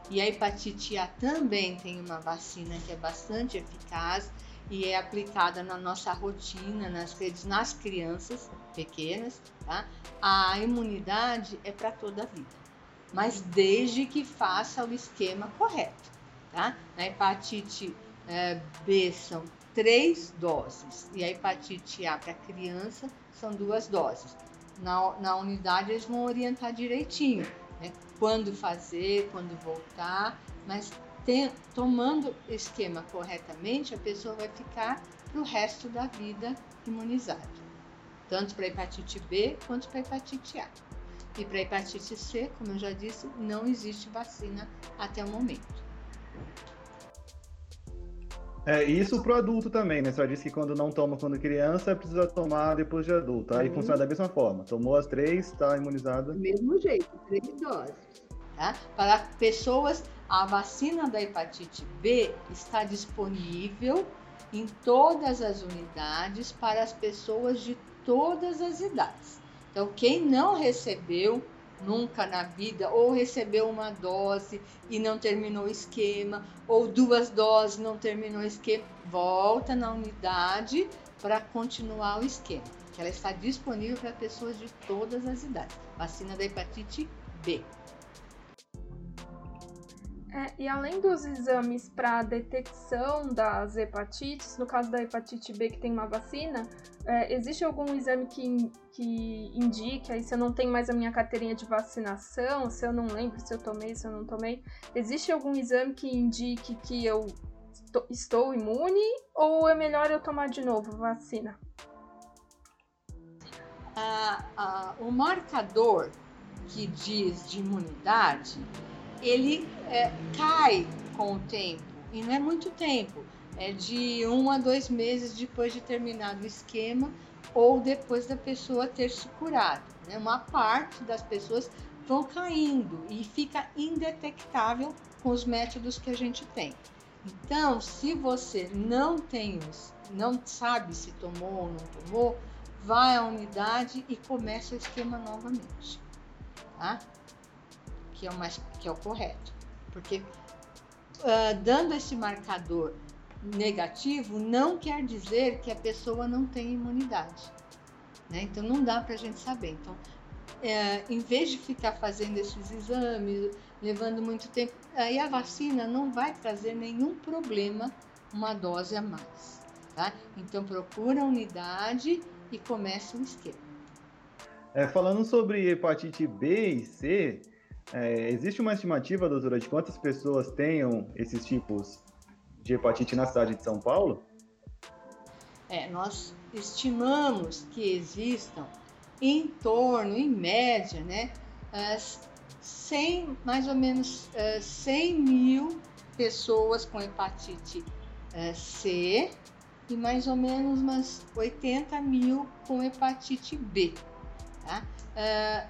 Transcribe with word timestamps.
e 0.10 0.22
a 0.22 0.28
hepatite 0.28 0.98
A 0.98 1.08
também 1.08 1.78
tem 1.78 2.00
uma 2.00 2.20
vacina 2.20 2.76
que 2.86 2.92
é 2.92 2.96
bastante 2.96 3.58
eficaz 3.58 4.32
e 4.70 4.86
é 4.86 4.98
aplicada 4.98 5.62
na 5.64 5.78
nossa 5.78 6.12
rotina, 6.14 6.90
nas 6.90 7.14
redes, 7.14 7.46
nas 7.46 7.74
crianças 7.74 8.50
pequenas, 8.74 9.42
tá? 9.66 9.86
A 10.22 10.60
imunidade 10.60 11.60
é 11.64 11.72
para 11.72 11.92
toda 11.92 12.24
a 12.24 12.26
vida, 12.26 12.50
mas 13.14 13.42
desde 13.42 14.06
que 14.06 14.26
faça 14.26 14.84
o 14.86 14.94
esquema 14.94 15.52
correto, 15.58 16.12
tá? 16.52 16.76
Na 16.98 17.06
hepatite 17.06 17.96
é, 18.28 18.62
B 18.86 19.12
são 19.12 19.44
três 19.74 20.32
doses 20.40 21.10
e 21.14 21.24
a 21.24 21.30
hepatite 21.30 22.06
A 22.06 22.18
para 22.18 22.34
criança 22.34 23.10
são 23.32 23.52
duas 23.52 23.88
doses 23.88 24.36
na, 24.80 25.16
na 25.20 25.36
unidade 25.38 25.92
eles 25.92 26.06
vão 26.06 26.26
orientar 26.26 26.74
direitinho, 26.74 27.46
né? 27.80 27.92
quando 28.20 28.54
fazer, 28.54 29.30
quando 29.32 29.56
voltar, 29.62 30.40
mas 30.66 30.92
tem, 31.26 31.52
tomando 31.74 32.36
o 32.48 32.54
esquema 32.54 33.04
corretamente, 33.12 33.96
a 33.96 33.98
pessoa 33.98 34.36
vai 34.36 34.48
ficar 34.50 35.02
para 35.32 35.42
o 35.42 35.44
resto 35.44 35.90
da 35.90 36.06
vida 36.08 36.56
imunizada, 36.88 37.42
tanto 38.30 38.56
para 38.56 38.68
hepatite 38.68 39.20
B 39.30 39.58
quanto 39.66 39.90
para 39.90 40.02
hepatite 40.02 40.60
A. 40.60 40.70
E 41.38 41.44
para 41.44 41.60
hepatite 41.60 42.16
C, 42.16 42.50
como 42.58 42.72
eu 42.72 42.80
já 42.80 42.92
disse, 42.92 43.28
não 43.38 43.66
existe 43.66 44.08
vacina 44.10 44.70
até 44.98 45.24
o 45.26 45.30
momento. 45.30 45.84
É, 48.66 48.84
isso 48.84 49.22
pro 49.22 49.36
adulto 49.36 49.70
também, 49.70 50.02
né? 50.02 50.12
Você 50.12 50.22
já 50.22 50.26
disse 50.26 50.44
que 50.44 50.50
quando 50.50 50.74
não 50.74 50.90
toma 50.90 51.18
quando 51.18 51.38
criança, 51.38 51.96
precisa 51.96 52.26
tomar 52.26 52.76
depois 52.76 53.06
de 53.06 53.14
adulto. 53.14 53.56
Aí 53.56 53.68
uhum. 53.68 53.76
funciona 53.76 54.00
da 54.00 54.08
mesma 54.08 54.28
forma. 54.28 54.64
Tomou 54.64 54.96
as 54.96 55.06
três, 55.06 55.52
está 55.52 55.78
imunizada. 55.78 56.34
Do 56.34 56.40
mesmo 56.40 56.80
jeito, 56.82 57.08
três 57.28 57.48
doses. 57.62 57.94
Tá? 58.56 58.76
Para 58.96 59.20
pessoas, 59.38 60.04
a 60.30 60.46
vacina 60.46 61.10
da 61.10 61.22
hepatite 61.22 61.84
B 62.02 62.34
está 62.52 62.84
disponível 62.84 64.06
em 64.54 64.66
todas 64.84 65.42
as 65.42 65.62
unidades 65.62 66.52
para 66.52 66.82
as 66.82 66.94
pessoas 66.94 67.62
de 67.62 67.78
todas 68.06 68.62
as 68.62 68.80
idades. 68.80 69.40
Então, 69.72 69.92
quem 69.96 70.22
não 70.22 70.56
recebeu 70.56 71.44
nunca 71.84 72.26
na 72.26 72.44
vida, 72.44 72.90
ou 72.90 73.12
recebeu 73.12 73.70
uma 73.70 73.92
dose 73.92 74.62
e 74.90 75.00
não 75.00 75.18
terminou 75.18 75.66
o 75.66 75.70
esquema, 75.70 76.46
ou 76.68 76.88
duas 76.88 77.30
doses 77.30 77.78
não 77.78 77.98
terminou 77.98 78.42
o 78.42 78.46
esquema, 78.46 78.84
volta 79.06 79.76
na 79.76 79.92
unidade 79.92 80.88
para 81.22 81.42
continuar 81.42 82.22
o 82.22 82.26
esquema, 82.26 82.64
que 82.94 83.02
ela 83.02 83.10
está 83.10 83.32
disponível 83.32 83.98
para 83.98 84.12
pessoas 84.14 84.58
de 84.58 84.72
todas 84.88 85.28
as 85.28 85.44
idades. 85.44 85.76
Vacina 85.98 86.36
da 86.36 86.46
hepatite 86.46 87.10
B. 87.44 87.62
É, 90.36 90.54
e 90.60 90.68
além 90.68 91.00
dos 91.00 91.24
exames 91.24 91.88
para 91.88 92.22
detecção 92.22 93.34
das 93.34 93.78
hepatites, 93.78 94.58
no 94.58 94.66
caso 94.66 94.92
da 94.92 95.02
hepatite 95.02 95.54
B 95.54 95.70
que 95.70 95.78
tem 95.78 95.94
uma 95.94 96.08
vacina, 96.08 96.68
é, 97.06 97.34
existe 97.34 97.64
algum 97.64 97.96
exame 97.96 98.26
que, 98.26 98.70
que 98.92 99.52
indique, 99.56 100.12
aí 100.12 100.22
se 100.22 100.34
eu 100.34 100.38
não 100.38 100.52
tenho 100.52 100.70
mais 100.70 100.90
a 100.90 100.94
minha 100.94 101.10
carteirinha 101.10 101.56
de 101.56 101.64
vacinação, 101.64 102.70
se 102.70 102.86
eu 102.86 102.92
não 102.92 103.06
lembro 103.06 103.40
se 103.40 103.54
eu 103.54 103.58
tomei, 103.58 103.96
se 103.96 104.06
eu 104.06 104.12
não 104.12 104.26
tomei, 104.26 104.62
existe 104.94 105.32
algum 105.32 105.56
exame 105.56 105.94
que 105.94 106.14
indique 106.14 106.76
que 106.84 107.06
eu 107.06 107.28
estou 108.10 108.54
imune 108.54 109.22
ou 109.34 109.70
é 109.70 109.74
melhor 109.74 110.12
eu 110.12 110.20
tomar 110.20 110.50
de 110.50 110.60
novo 110.60 110.98
vacina? 110.98 111.58
Ah, 113.96 114.44
ah, 114.58 114.96
o 115.00 115.10
marcador 115.10 116.12
que 116.68 116.88
diz 116.88 117.50
de 117.50 117.60
imunidade 117.62 118.60
ele 119.28 119.68
é, 119.90 120.12
cai 120.38 120.88
com 121.18 121.34
o 121.34 121.40
tempo, 121.40 121.84
e 122.12 122.22
não 122.22 122.34
é 122.34 122.40
muito 122.40 122.70
tempo, 122.72 123.24
é 123.58 123.72
de 123.72 124.26
um 124.28 124.50
a 124.52 124.58
dois 124.58 124.90
meses 124.90 125.34
depois 125.34 125.74
de 125.74 125.82
terminado 125.82 126.44
o 126.44 126.48
esquema, 126.48 127.12
ou 127.54 127.80
depois 127.80 128.28
da 128.28 128.36
pessoa 128.36 128.88
ter 128.88 129.10
se 129.10 129.28
curado. 129.40 129.84
Né? 130.08 130.18
Uma 130.18 130.40
parte 130.40 131.04
das 131.04 131.22
pessoas 131.22 131.70
vão 132.08 132.24
caindo 132.24 133.06
e 133.10 133.24
fica 133.24 133.68
indetectável 133.76 134.94
com 135.24 135.30
os 135.30 135.46
métodos 135.46 135.98
que 135.98 136.10
a 136.10 136.18
gente 136.18 136.46
tem. 136.48 136.74
Então, 137.26 137.82
se 137.82 138.14
você 138.14 138.70
não 138.74 139.18
tem, 139.18 139.60
não 140.12 140.40
sabe 140.46 140.94
se 140.94 141.12
tomou 141.14 141.54
ou 141.54 141.68
não 141.70 141.78
tomou, 141.78 142.38
vai 142.84 143.16
à 143.16 143.24
unidade 143.24 144.06
e 144.08 144.16
começa 144.16 144.76
o 144.76 144.78
esquema 144.78 145.18
novamente, 145.18 146.00
tá? 146.78 147.00
Que 148.26 148.30
é 148.30 148.32
o 148.32 148.40
mais, 148.40 148.60
que 148.80 148.88
é 148.88 148.92
o 148.92 148.96
correto, 148.96 149.54
porque 149.92 150.18
uh, 150.18 151.62
dando 151.64 151.94
esse 151.94 152.16
marcador 152.16 152.94
negativo 153.56 154.40
não 154.40 154.80
quer 154.80 155.06
dizer 155.06 155.60
que 155.60 155.70
a 155.70 155.76
pessoa 155.76 156.28
não 156.28 156.48
tem 156.48 156.74
imunidade, 156.74 157.44
né? 158.28 158.42
Então 158.42 158.64
não 158.64 158.84
dá 158.84 159.00
para 159.00 159.14
a 159.14 159.18
gente 159.18 159.40
saber. 159.40 159.78
Então, 159.80 159.96
é, 160.64 161.04
em 161.08 161.20
vez 161.20 161.52
de 161.52 161.60
ficar 161.60 161.92
fazendo 161.98 162.40
esses 162.40 162.72
exames, 162.72 163.56
levando 163.80 164.24
muito 164.24 164.48
tempo, 164.48 164.74
aí 164.96 165.20
a 165.20 165.30
vacina 165.30 165.86
não 165.86 166.12
vai 166.12 166.34
trazer 166.34 166.74
nenhum 166.74 167.14
problema 167.14 167.92
uma 168.34 168.56
dose 168.56 168.96
a 168.96 169.04
mais. 169.04 169.62
Tá? 169.94 170.12
Então 170.36 170.64
procura 170.64 171.22
a 171.22 171.26
unidade 171.26 172.24
e 172.52 172.58
começa 172.58 173.16
o 173.18 173.22
esquema. 173.22 173.60
É, 174.74 174.88
falando 174.88 175.24
sobre 175.24 175.70
hepatite 175.70 176.26
B 176.26 176.70
e 176.70 176.86
C, 176.86 177.42
é, 177.94 178.30
existe 178.30 178.62
uma 178.62 178.74
estimativa, 178.74 179.30
doutora, 179.30 179.60
de 179.60 179.70
quantas 179.70 179.98
pessoas 179.98 180.52
tenham 180.52 181.10
esses 181.16 181.46
tipos 181.46 182.04
de 182.64 182.74
hepatite 182.74 183.16
na 183.16 183.26
cidade 183.26 183.56
de 183.56 183.64
São 183.64 183.80
Paulo? 183.80 184.24
É, 185.70 185.90
nós 185.90 186.34
estimamos 186.54 187.66
que 187.72 187.96
existam 187.96 188.66
em 189.22 189.48
torno, 189.48 190.16
em 190.16 190.30
média, 190.30 191.04
né, 191.04 191.32
100, 192.62 193.38
mais 193.44 193.68
ou 193.68 193.76
menos 193.76 194.30
100 194.62 195.22
mil 195.22 195.80
pessoas 196.18 196.86
com 196.86 197.02
hepatite 197.02 197.84
C 198.54 199.30
e 199.90 199.96
mais 199.96 200.28
ou 200.28 200.36
menos 200.36 200.80
umas 200.80 201.26
80 201.36 202.02
mil 202.02 202.48
com 202.68 202.82
hepatite 202.82 203.56
B. 203.56 203.94
Tá? 204.66 204.84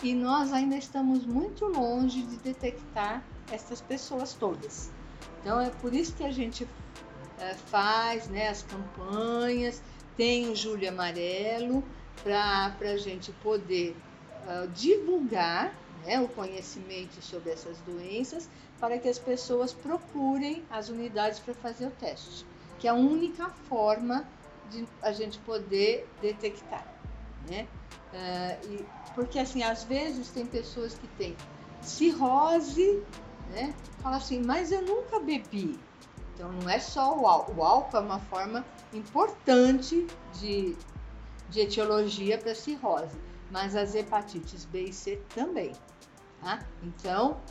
e 0.01 0.13
nós 0.15 0.51
ainda 0.51 0.75
estamos 0.75 1.23
muito 1.25 1.65
longe 1.65 2.23
de 2.23 2.37
detectar 2.37 3.23
essas 3.51 3.79
pessoas 3.79 4.33
todas. 4.33 4.89
Então 5.41 5.61
é 5.61 5.69
por 5.69 5.93
isso 5.93 6.15
que 6.15 6.23
a 6.23 6.31
gente 6.31 6.67
faz 7.67 8.27
né, 8.27 8.49
as 8.49 8.63
campanhas, 8.63 9.81
tem 10.15 10.49
o 10.49 10.55
Júlio 10.55 10.89
Amarelo, 10.89 11.83
para 12.23 12.73
a 12.81 12.97
gente 12.97 13.31
poder 13.33 13.95
uh, 14.47 14.67
divulgar 14.69 15.73
né, 16.05 16.19
o 16.19 16.27
conhecimento 16.27 17.21
sobre 17.21 17.51
essas 17.51 17.77
doenças 17.81 18.49
para 18.79 18.97
que 18.97 19.07
as 19.07 19.19
pessoas 19.19 19.73
procurem 19.73 20.63
as 20.69 20.89
unidades 20.89 21.39
para 21.39 21.53
fazer 21.53 21.87
o 21.87 21.91
teste, 21.91 22.45
que 22.79 22.87
é 22.87 22.91
a 22.91 22.95
única 22.95 23.49
forma 23.49 24.25
de 24.69 24.87
a 25.01 25.11
gente 25.11 25.37
poder 25.39 26.07
detectar. 26.21 26.94
Né? 27.49 27.67
Uh, 28.13 28.71
e, 28.71 28.85
porque 29.13 29.39
assim, 29.39 29.63
às 29.63 29.83
vezes 29.83 30.29
tem 30.29 30.45
pessoas 30.45 30.95
que 30.95 31.07
têm 31.09 31.35
cirrose, 31.81 33.03
né? 33.49 33.73
Fala 34.01 34.17
assim, 34.17 34.41
mas 34.41 34.71
eu 34.71 34.81
nunca 34.81 35.19
bebi. 35.19 35.79
Então 36.33 36.51
não 36.51 36.69
é 36.69 36.79
só 36.79 37.17
o 37.17 37.27
álcool. 37.27 37.55
O 37.57 37.63
álcool 37.63 37.97
é 37.97 37.99
uma 37.99 38.19
forma 38.19 38.65
importante 38.93 40.05
de 40.33 40.75
de 41.49 41.61
etiologia 41.61 42.37
para 42.37 42.55
cirrose, 42.55 43.17
mas 43.51 43.75
as 43.75 43.95
hepatites 43.95 44.65
B 44.65 44.85
e 44.85 44.93
C 44.93 45.21
também. 45.33 45.71
Tá? 46.41 46.59
Então, 46.83 47.41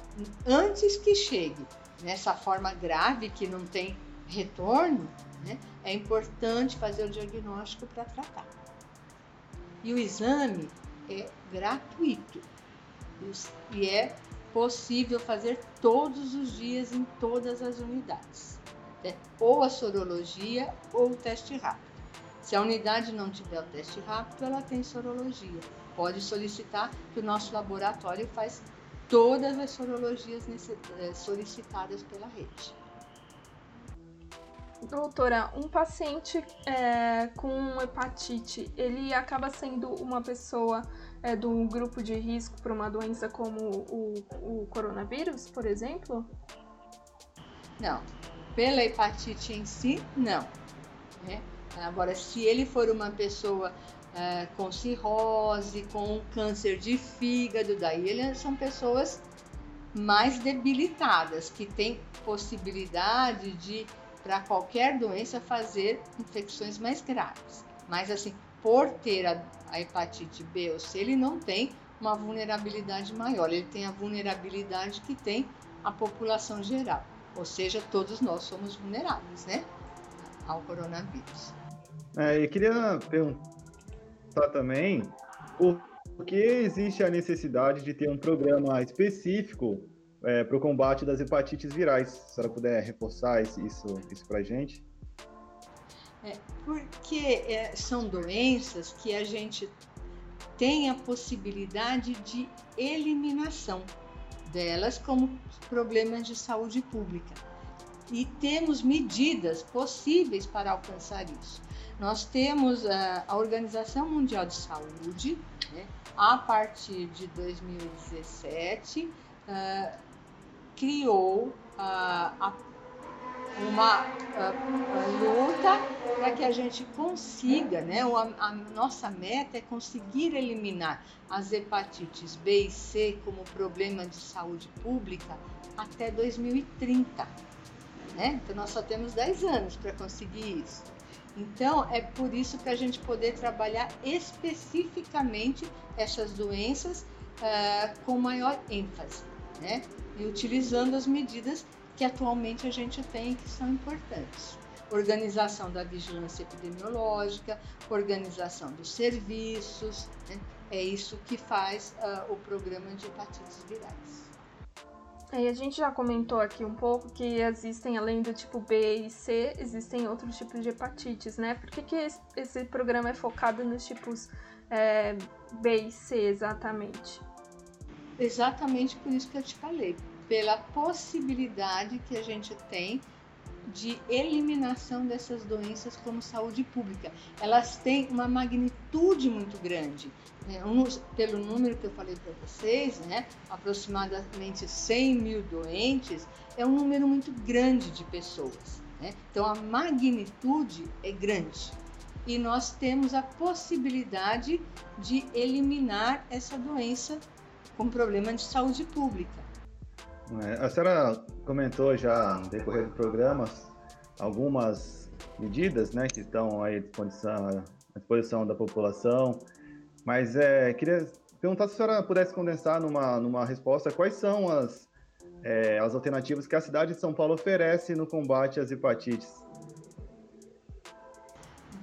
antes 0.46 0.96
que 0.98 1.14
chegue 1.14 1.66
nessa 2.02 2.34
forma 2.34 2.72
grave 2.74 3.30
que 3.30 3.46
não 3.46 3.64
tem 3.66 3.96
retorno, 4.26 5.08
né, 5.44 5.58
é 5.82 5.92
importante 5.92 6.76
fazer 6.76 7.04
o 7.04 7.10
diagnóstico 7.10 7.86
para 7.86 8.04
tratar. 8.04 8.46
E 9.84 9.92
o 9.92 9.98
exame 9.98 10.68
é 11.10 11.30
gratuito 11.52 12.40
e 13.70 13.86
é 13.86 14.16
possível 14.52 15.20
fazer 15.20 15.58
todos 15.80 16.34
os 16.34 16.52
dias 16.52 16.92
em 16.92 17.04
todas 17.20 17.60
as 17.60 17.78
unidades, 17.78 18.58
né? 19.02 19.14
ou 19.38 19.62
a 19.62 19.68
sorologia 19.68 20.72
ou 20.92 21.10
o 21.10 21.16
teste 21.16 21.56
rápido. 21.58 21.92
Se 22.40 22.56
a 22.56 22.62
unidade 22.62 23.12
não 23.12 23.30
tiver 23.30 23.60
o 23.60 23.64
teste 23.64 24.00
rápido, 24.00 24.44
ela 24.44 24.62
tem 24.62 24.82
sorologia. 24.82 25.60
Pode 25.94 26.20
solicitar 26.20 26.90
que 27.12 27.20
o 27.20 27.22
nosso 27.22 27.52
laboratório 27.52 28.26
faz 28.28 28.62
todas 29.08 29.58
as 29.58 29.70
sorologias 29.70 30.44
eh, 30.98 31.14
solicitadas 31.14 32.02
pela 32.02 32.26
rede. 32.28 32.74
Doutora, 34.84 35.52
um 35.56 35.68
paciente 35.68 36.44
é, 36.66 37.28
com 37.36 37.80
hepatite, 37.80 38.70
ele 38.76 39.12
acaba 39.12 39.50
sendo 39.50 39.88
uma 39.94 40.20
pessoa 40.22 40.82
é, 41.22 41.34
do 41.34 41.66
grupo 41.68 42.02
de 42.02 42.14
risco 42.14 42.60
para 42.60 42.72
uma 42.72 42.90
doença 42.90 43.28
como 43.28 43.58
o, 43.60 44.14
o 44.42 44.66
coronavírus, 44.66 45.50
por 45.50 45.64
exemplo? 45.64 46.24
Não. 47.80 48.02
Pela 48.54 48.84
hepatite 48.84 49.52
em 49.52 49.64
si, 49.64 50.02
não. 50.16 50.46
Né? 51.26 51.42
Agora, 51.82 52.14
se 52.14 52.42
ele 52.44 52.64
for 52.64 52.88
uma 52.88 53.10
pessoa 53.10 53.72
é, 54.14 54.46
com 54.56 54.70
cirrose, 54.70 55.82
com 55.92 56.20
câncer 56.32 56.78
de 56.78 56.96
fígado, 56.96 57.76
daí 57.76 58.08
eles 58.08 58.38
são 58.38 58.54
pessoas 58.54 59.20
mais 59.94 60.38
debilitadas, 60.38 61.50
que 61.50 61.66
têm 61.66 62.00
possibilidade 62.24 63.52
de, 63.52 63.86
para 64.24 64.40
qualquer 64.40 64.98
doença, 64.98 65.38
fazer 65.38 66.00
infecções 66.18 66.78
mais 66.78 67.02
graves. 67.02 67.64
Mas, 67.88 68.10
assim, 68.10 68.34
por 68.62 68.88
ter 68.88 69.26
a, 69.26 69.44
a 69.70 69.78
hepatite 69.78 70.42
B 70.42 70.72
ou 70.72 70.80
C, 70.80 70.98
ele 70.98 71.14
não 71.14 71.38
tem 71.38 71.70
uma 72.00 72.14
vulnerabilidade 72.14 73.14
maior, 73.14 73.52
ele 73.52 73.66
tem 73.66 73.84
a 73.84 73.90
vulnerabilidade 73.90 75.02
que 75.02 75.14
tem 75.14 75.46
a 75.84 75.92
população 75.92 76.62
geral. 76.62 77.04
Ou 77.36 77.44
seja, 77.44 77.82
todos 77.90 78.20
nós 78.22 78.44
somos 78.44 78.76
vulneráveis, 78.76 79.44
né? 79.44 79.62
Ao 80.46 80.62
coronavírus. 80.62 81.52
É, 82.16 82.42
eu 82.42 82.48
queria 82.48 82.98
perguntar 83.10 84.48
também 84.52 85.02
por 85.58 85.80
que 86.24 86.36
existe 86.36 87.02
a 87.02 87.10
necessidade 87.10 87.82
de 87.82 87.92
ter 87.92 88.08
um 88.08 88.16
programa 88.16 88.80
específico 88.80 89.82
é, 90.24 90.44
para 90.44 90.56
o 90.56 90.60
combate 90.60 91.04
das 91.04 91.20
hepatites 91.20 91.72
virais. 91.72 92.08
Se 92.08 92.18
a 92.18 92.34
senhora 92.34 92.52
puder 92.52 92.82
reforçar 92.82 93.42
isso, 93.42 93.60
isso 94.10 94.26
para 94.26 94.38
a 94.38 94.42
gente. 94.42 94.84
É, 96.24 96.32
porque 96.64 97.44
é, 97.48 97.76
são 97.76 98.08
doenças 98.08 98.94
que 98.94 99.14
a 99.14 99.24
gente 99.24 99.68
tem 100.56 100.88
a 100.88 100.94
possibilidade 100.94 102.14
de 102.22 102.48
eliminação 102.78 103.82
delas 104.52 104.98
como 104.98 105.38
problemas 105.68 106.26
de 106.26 106.34
saúde 106.36 106.80
pública. 106.80 107.34
E 108.12 108.24
temos 108.40 108.82
medidas 108.82 109.62
possíveis 109.62 110.46
para 110.46 110.72
alcançar 110.72 111.24
isso. 111.24 111.60
Nós 111.98 112.24
temos 112.24 112.86
a, 112.86 113.24
a 113.26 113.36
Organização 113.36 114.08
Mundial 114.08 114.46
de 114.46 114.54
Saúde, 114.54 115.38
né, 115.72 115.86
a 116.16 116.38
partir 116.38 117.06
de 117.06 117.26
2017, 117.28 119.04
uh, 119.48 120.03
criou 120.76 121.52
uh, 121.78 122.52
uma 123.68 124.02
uh, 124.02 125.18
luta 125.20 125.78
para 126.16 126.32
que 126.32 126.44
a 126.44 126.50
gente 126.50 126.84
consiga, 126.96 127.80
né? 127.80 128.02
A, 128.02 128.46
a, 128.46 128.52
nossa 128.52 129.10
meta 129.10 129.58
é 129.58 129.60
conseguir 129.60 130.34
eliminar 130.34 131.04
as 131.28 131.52
hepatites 131.52 132.36
B 132.36 132.66
e 132.66 132.70
C 132.70 133.18
como 133.24 133.42
problema 133.54 134.06
de 134.06 134.16
saúde 134.16 134.68
pública 134.82 135.36
até 135.76 136.10
2030. 136.10 137.26
Né? 138.16 138.40
Então 138.42 138.54
nós 138.54 138.70
só 138.70 138.80
temos 138.80 139.12
10 139.14 139.44
anos 139.44 139.76
para 139.76 139.92
conseguir 139.92 140.62
isso. 140.64 140.82
Então, 141.36 141.88
é 141.90 142.00
por 142.00 142.32
isso 142.32 142.58
que 142.58 142.68
a 142.68 142.76
gente 142.76 143.00
poder 143.00 143.34
trabalhar 143.34 143.88
especificamente 144.04 145.68
essas 145.96 146.32
doenças 146.32 147.04
uh, 147.40 148.00
com 148.04 148.18
maior 148.18 148.58
ênfase, 148.70 149.24
né? 149.60 149.82
E 150.16 150.24
utilizando 150.24 150.94
as 150.94 151.06
medidas 151.06 151.66
que 151.96 152.04
atualmente 152.04 152.66
a 152.66 152.70
gente 152.70 153.02
tem 153.04 153.34
que 153.34 153.48
são 153.48 153.68
importantes. 153.68 154.58
Organização 154.90 155.70
da 155.70 155.82
vigilância 155.82 156.42
epidemiológica, 156.42 157.60
organização 157.90 158.72
dos 158.72 158.92
serviços, 158.92 160.08
né? 160.28 160.38
é 160.70 160.82
isso 160.82 161.18
que 161.24 161.36
faz 161.36 161.94
uh, 161.98 162.32
o 162.32 162.36
programa 162.36 162.90
de 162.94 163.06
hepatites 163.06 163.64
virais. 163.68 164.24
Aí 165.32 165.48
a 165.48 165.52
gente 165.52 165.78
já 165.78 165.90
comentou 165.90 166.40
aqui 166.40 166.64
um 166.64 166.74
pouco 166.74 167.10
que 167.10 167.40
existem, 167.40 167.98
além 167.98 168.22
do 168.22 168.32
tipo 168.32 168.60
B 168.60 169.06
e 169.06 169.10
C, 169.10 169.52
existem 169.58 170.06
outros 170.06 170.36
tipos 170.38 170.60
de 170.62 170.68
hepatites, 170.68 171.38
né? 171.38 171.54
Por 171.54 171.70
que, 171.70 171.82
que 171.82 172.08
esse 172.36 172.64
programa 172.66 173.08
é 173.08 173.14
focado 173.14 173.64
nos 173.64 173.84
tipos 173.84 174.28
é, 174.70 175.16
B 175.60 175.88
e 175.88 175.90
C 175.90 176.16
exatamente? 176.16 177.20
Exatamente 178.18 178.96
por 178.96 179.12
isso 179.12 179.28
que 179.28 179.38
eu 179.38 179.42
te 179.42 179.54
falei, 179.54 179.96
pela 180.28 180.56
possibilidade 180.56 182.00
que 182.08 182.16
a 182.16 182.22
gente 182.22 182.54
tem 182.70 183.00
de 183.72 183.98
eliminação 184.08 185.06
dessas 185.06 185.42
doenças 185.44 185.96
como 185.96 186.20
saúde 186.20 186.62
pública. 186.64 187.12
Elas 187.40 187.76
têm 187.76 188.06
uma 188.08 188.28
magnitude 188.28 189.30
muito 189.30 189.60
grande. 189.62 190.10
Né? 190.46 190.64
Um, 190.64 190.84
pelo 191.16 191.38
número 191.38 191.76
que 191.76 191.84
eu 191.84 191.90
falei 191.90 192.14
para 192.16 192.32
vocês, 192.46 193.00
né? 193.06 193.26
aproximadamente 193.48 194.68
100 194.68 195.14
mil 195.16 195.42
doentes, 195.44 196.26
é 196.56 196.66
um 196.66 196.72
número 196.76 197.08
muito 197.08 197.32
grande 197.32 197.90
de 197.90 198.04
pessoas. 198.04 198.82
Né? 199.00 199.14
Então 199.30 199.46
a 199.46 199.54
magnitude 199.54 200.84
é 201.02 201.10
grande. 201.10 201.72
E 202.26 202.38
nós 202.38 202.72
temos 202.72 203.12
a 203.12 203.22
possibilidade 203.22 204.60
de 204.98 205.26
eliminar 205.34 206.24
essa 206.30 206.56
doença 206.56 207.18
com 207.76 207.88
problema 207.88 208.32
de 208.32 208.42
saúde 208.42 208.84
pública. 208.84 209.44
É, 210.42 210.64
a 210.64 210.70
senhora 210.70 211.22
comentou 211.44 211.96
já 211.96 212.38
no 212.38 212.48
decorrer 212.48 212.86
do 212.86 212.94
programa 212.94 213.44
algumas 214.18 215.10
medidas 215.38 215.92
né, 215.92 216.06
que 216.06 216.20
estão 216.20 216.62
aí 216.62 216.76
à 216.76 216.78
disposição, 216.80 217.48
à 217.94 217.98
disposição 217.98 218.46
da 218.46 218.54
população, 218.54 219.38
mas 220.04 220.34
é, 220.36 220.72
queria 220.72 221.06
perguntar 221.40 221.68
se 221.68 221.74
a 221.74 221.76
senhora 221.76 222.02
pudesse 222.02 222.32
condensar 222.32 222.80
numa, 222.80 223.18
numa 223.20 223.44
resposta 223.44 223.90
quais 223.90 224.14
são 224.14 224.48
as, 224.48 224.88
é, 225.42 225.78
as 225.78 225.94
alternativas 225.94 226.46
que 226.46 226.56
a 226.56 226.60
cidade 226.60 226.94
de 226.94 227.00
São 227.00 227.12
Paulo 227.12 227.34
oferece 227.34 227.94
no 227.94 228.06
combate 228.06 228.58
às 228.58 228.70
hepatites. 228.70 229.42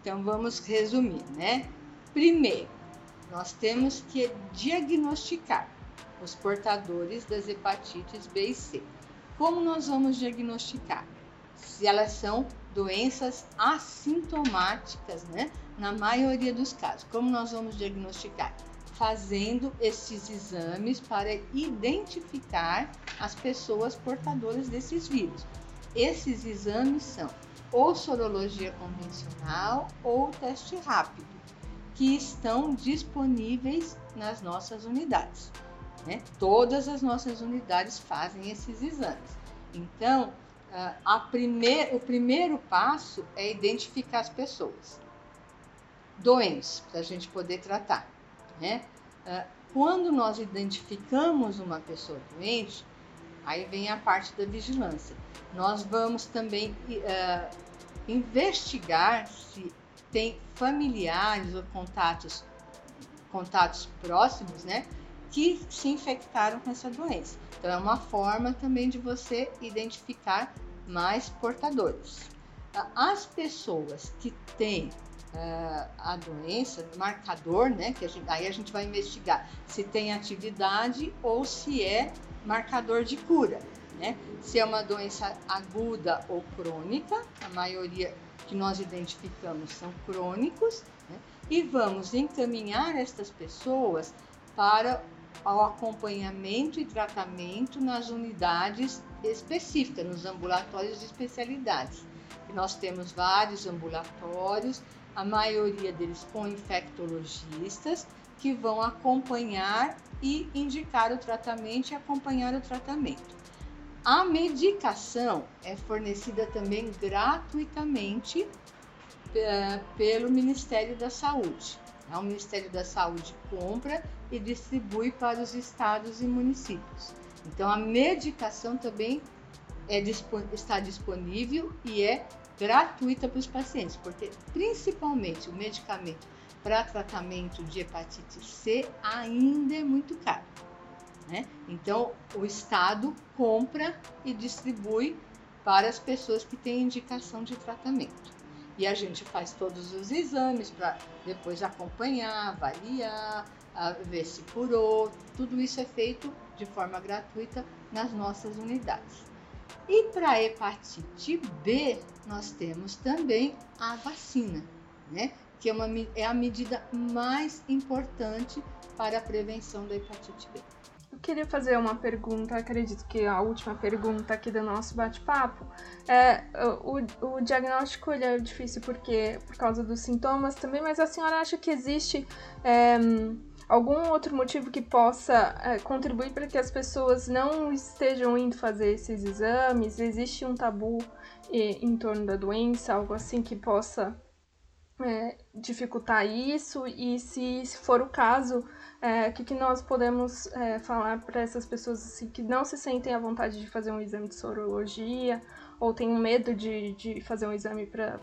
Então 0.01 0.23
vamos 0.23 0.59
resumir, 0.59 1.23
né? 1.37 1.69
Primeiro, 2.11 2.67
nós 3.29 3.53
temos 3.53 4.03
que 4.09 4.31
diagnosticar 4.51 5.69
os 6.21 6.35
portadores 6.35 7.25
das 7.25 7.47
hepatites 7.47 8.27
B 8.27 8.47
e 8.47 8.53
C. 8.53 8.83
Como 9.37 9.59
nós 9.61 9.87
vamos 9.87 10.17
diagnosticar? 10.17 11.05
Se 11.55 11.87
elas 11.87 12.11
são 12.11 12.47
doenças 12.73 13.45
assintomáticas, 13.57 15.23
né? 15.25 15.51
Na 15.77 15.91
maioria 15.91 16.53
dos 16.53 16.73
casos. 16.73 17.05
Como 17.11 17.29
nós 17.29 17.51
vamos 17.51 17.75
diagnosticar? 17.77 18.55
Fazendo 18.93 19.73
esses 19.79 20.29
exames 20.29 20.99
para 20.99 21.33
identificar 21.53 22.91
as 23.19 23.33
pessoas 23.33 23.95
portadoras 23.95 24.69
desses 24.69 25.07
vírus. 25.07 25.45
Esses 25.95 26.45
exames 26.45 27.03
são 27.03 27.29
ou 27.71 27.95
sorologia 27.95 28.73
convencional 28.73 29.87
ou 30.03 30.29
teste 30.29 30.75
rápido, 30.77 31.27
que 31.95 32.15
estão 32.15 32.75
disponíveis 32.75 33.97
nas 34.15 34.41
nossas 34.41 34.85
unidades. 34.85 35.51
Né? 36.05 36.21
Todas 36.39 36.87
as 36.87 37.01
nossas 37.01 37.41
unidades 37.41 37.99
fazem 37.99 38.49
esses 38.49 38.81
exames. 38.81 39.37
Então, 39.73 40.33
a 41.05 41.19
primeir, 41.19 41.93
o 41.93 41.99
primeiro 41.99 42.57
passo 42.57 43.25
é 43.35 43.51
identificar 43.51 44.19
as 44.21 44.29
pessoas 44.29 44.99
doentes, 46.17 46.83
para 46.91 46.99
a 47.01 47.03
gente 47.03 47.27
poder 47.27 47.59
tratar. 47.59 48.07
Né? 48.59 48.83
Quando 49.73 50.11
nós 50.11 50.39
identificamos 50.39 51.59
uma 51.59 51.79
pessoa 51.79 52.19
doente, 52.35 52.85
aí 53.45 53.65
vem 53.65 53.89
a 53.89 53.97
parte 53.97 54.33
da 54.33 54.45
vigilância. 54.45 55.15
Nós 55.53 55.83
vamos 55.83 56.25
também 56.25 56.75
uh, 56.89 57.55
investigar 58.07 59.27
se 59.27 59.71
tem 60.11 60.37
familiares 60.55 61.55
ou 61.55 61.63
contatos, 61.73 62.43
contatos 63.31 63.89
próximos, 64.01 64.63
né? 64.63 64.85
Que 65.31 65.59
se 65.69 65.87
infectaram 65.87 66.59
com 66.59 66.69
essa 66.69 66.89
doença. 66.89 67.37
Então, 67.57 67.71
é 67.71 67.77
uma 67.77 67.97
forma 67.97 68.53
também 68.53 68.89
de 68.89 68.97
você 68.97 69.49
identificar 69.61 70.53
mais 70.87 71.29
portadores. 71.29 72.29
As 72.95 73.25
pessoas 73.25 74.13
que 74.19 74.31
têm 74.57 74.89
uh, 75.33 75.89
a 75.97 76.17
doença, 76.17 76.87
marcador, 76.97 77.69
né? 77.69 77.93
Que 77.93 78.05
a 78.05 78.07
gente, 78.07 78.29
aí 78.29 78.47
a 78.47 78.51
gente 78.51 78.71
vai 78.71 78.85
investigar 78.85 79.49
se 79.67 79.83
tem 79.83 80.13
atividade 80.13 81.13
ou 81.21 81.43
se 81.45 81.83
é 81.83 82.13
marcador 82.45 83.03
de 83.03 83.17
cura, 83.17 83.59
né? 83.99 84.17
Se 84.41 84.59
é 84.59 84.65
uma 84.65 84.81
doença 84.81 85.37
aguda 85.47 86.25
ou 86.27 86.43
crônica, 86.55 87.21
a 87.41 87.49
maioria 87.49 88.13
que 88.47 88.55
nós 88.55 88.79
identificamos 88.79 89.71
são 89.71 89.93
crônicos, 90.05 90.83
né? 91.09 91.17
e 91.49 91.61
vamos 91.61 92.13
encaminhar 92.13 92.95
estas 92.95 93.29
pessoas 93.29 94.13
para 94.55 95.01
ao 95.43 95.65
acompanhamento 95.65 96.79
e 96.79 96.85
tratamento 96.85 97.79
nas 97.79 98.09
unidades 98.09 99.03
específicas, 99.23 100.05
nos 100.05 100.25
ambulatórios 100.25 100.99
de 100.99 101.05
especialidades. 101.05 102.03
E 102.49 102.53
nós 102.53 102.75
temos 102.75 103.11
vários 103.11 103.65
ambulatórios, 103.65 104.81
a 105.15 105.25
maioria 105.25 105.91
deles 105.91 106.25
com 106.31 106.47
infectologistas, 106.47 108.07
que 108.39 108.53
vão 108.53 108.81
acompanhar 108.81 109.95
e 110.21 110.49
indicar 110.53 111.11
o 111.11 111.17
tratamento 111.17 111.91
e 111.91 111.95
acompanhar 111.95 112.53
o 112.53 112.61
tratamento. 112.61 113.35
A 114.03 114.23
medicação 114.23 115.43
é 115.63 115.75
fornecida 115.75 116.47
também 116.47 116.91
gratuitamente 116.99 118.47
eh, 119.35 119.79
pelo 119.95 120.29
Ministério 120.29 120.95
da 120.95 121.09
Saúde. 121.09 121.79
O 122.19 122.23
Ministério 122.23 122.69
da 122.69 122.83
Saúde 122.83 123.33
compra 123.49 124.03
e 124.31 124.39
distribui 124.39 125.11
para 125.11 125.41
os 125.41 125.53
estados 125.53 126.21
e 126.21 126.25
municípios. 126.25 127.13
Então, 127.47 127.69
a 127.69 127.77
medicação 127.77 128.77
também 128.77 129.21
é, 129.87 129.99
está 130.53 130.79
disponível 130.79 131.71
e 131.83 132.03
é 132.03 132.27
gratuita 132.59 133.27
para 133.27 133.39
os 133.39 133.47
pacientes, 133.47 133.97
porque 133.97 134.29
principalmente 134.53 135.49
o 135.49 135.53
medicamento 135.53 136.27
para 136.61 136.83
tratamento 136.83 137.63
de 137.63 137.79
hepatite 137.79 138.45
C 138.45 138.87
ainda 139.01 139.75
é 139.75 139.83
muito 139.83 140.15
caro. 140.17 140.43
Né? 141.27 141.45
Então, 141.67 142.11
o 142.35 142.45
Estado 142.45 143.15
compra 143.35 143.99
e 144.23 144.33
distribui 144.33 145.17
para 145.63 145.87
as 145.87 145.97
pessoas 145.97 146.43
que 146.43 146.55
têm 146.55 146.81
indicação 146.81 147.43
de 147.43 147.55
tratamento. 147.55 148.40
E 148.81 148.87
a 148.87 148.95
gente 148.95 149.23
faz 149.23 149.53
todos 149.53 149.93
os 149.93 150.09
exames 150.09 150.71
para 150.71 150.97
depois 151.23 151.61
acompanhar, 151.61 152.49
avaliar, 152.49 153.45
ver 154.05 154.25
se 154.25 154.41
curou. 154.53 155.11
Tudo 155.37 155.61
isso 155.61 155.79
é 155.79 155.85
feito 155.85 156.33
de 156.57 156.65
forma 156.65 156.99
gratuita 156.99 157.63
nas 157.91 158.11
nossas 158.11 158.57
unidades. 158.57 159.23
E 159.87 160.05
para 160.05 160.31
a 160.31 160.41
hepatite 160.41 161.37
B, 161.63 161.99
nós 162.25 162.53
temos 162.53 162.95
também 162.95 163.55
a 163.79 163.97
vacina, 163.97 164.63
né? 165.11 165.31
que 165.59 165.69
é, 165.69 165.73
uma, 165.73 165.85
é 166.15 166.25
a 166.25 166.33
medida 166.33 166.83
mais 166.91 167.63
importante 167.69 168.63
para 168.97 169.19
a 169.19 169.21
prevenção 169.21 169.87
da 169.87 169.95
hepatite 169.95 170.49
B. 170.51 170.59
Queria 171.21 171.45
fazer 171.45 171.77
uma 171.77 171.95
pergunta, 171.95 172.55
acredito 172.55 173.05
que 173.05 173.27
a 173.27 173.41
última 173.41 173.75
pergunta 173.75 174.33
aqui 174.33 174.49
do 174.49 174.63
nosso 174.63 174.95
bate-papo. 174.95 175.67
É, 176.07 176.43
o, 176.83 177.35
o 177.35 177.41
diagnóstico 177.41 178.11
ele 178.11 178.25
é 178.25 178.37
difícil 178.39 178.81
porque 178.81 179.37
por 179.45 179.55
causa 179.55 179.83
dos 179.83 179.99
sintomas 179.99 180.55
também, 180.55 180.81
mas 180.81 180.99
a 180.99 181.05
senhora 181.05 181.39
acha 181.39 181.57
que 181.57 181.69
existe 181.69 182.27
é, 182.63 182.97
algum 183.69 184.09
outro 184.09 184.35
motivo 184.35 184.71
que 184.71 184.81
possa 184.81 185.55
é, 185.63 185.77
contribuir 185.79 186.31
para 186.31 186.47
que 186.47 186.57
as 186.57 186.71
pessoas 186.71 187.27
não 187.27 187.71
estejam 187.71 188.35
indo 188.35 188.57
fazer 188.57 188.91
esses 188.93 189.23
exames? 189.23 189.99
Existe 189.99 190.43
um 190.43 190.55
tabu 190.55 190.97
em, 191.51 191.95
torno 191.97 192.25
da 192.25 192.35
doença, 192.35 192.95
algo 192.95 193.13
assim 193.13 193.43
que 193.43 193.55
possa 193.55 194.19
é, 194.99 195.37
dificultar 195.53 196.25
isso? 196.25 196.87
E 196.87 197.19
se 197.19 197.63
for 197.77 198.01
o 198.01 198.09
caso, 198.09 198.65
é, 199.01 199.29
o 199.29 199.33
que, 199.33 199.43
que 199.43 199.53
nós 199.53 199.81
podemos 199.81 200.47
é, 200.47 200.79
falar 200.79 201.19
para 201.21 201.41
essas 201.41 201.65
pessoas 201.65 202.03
assim, 202.05 202.29
que 202.29 202.41
não 202.41 202.63
se 202.63 202.77
sentem 202.77 203.13
à 203.13 203.19
vontade 203.19 203.59
de 203.59 203.67
fazer 203.67 203.91
um 203.91 203.99
exame 203.99 204.27
de 204.27 204.35
sorologia 204.35 205.41
ou 205.79 205.93
têm 205.93 206.09
medo 206.09 206.53
de, 206.53 206.93
de 206.93 207.21
fazer 207.21 207.47
um 207.47 207.53
exame 207.53 207.85
para 207.85 208.19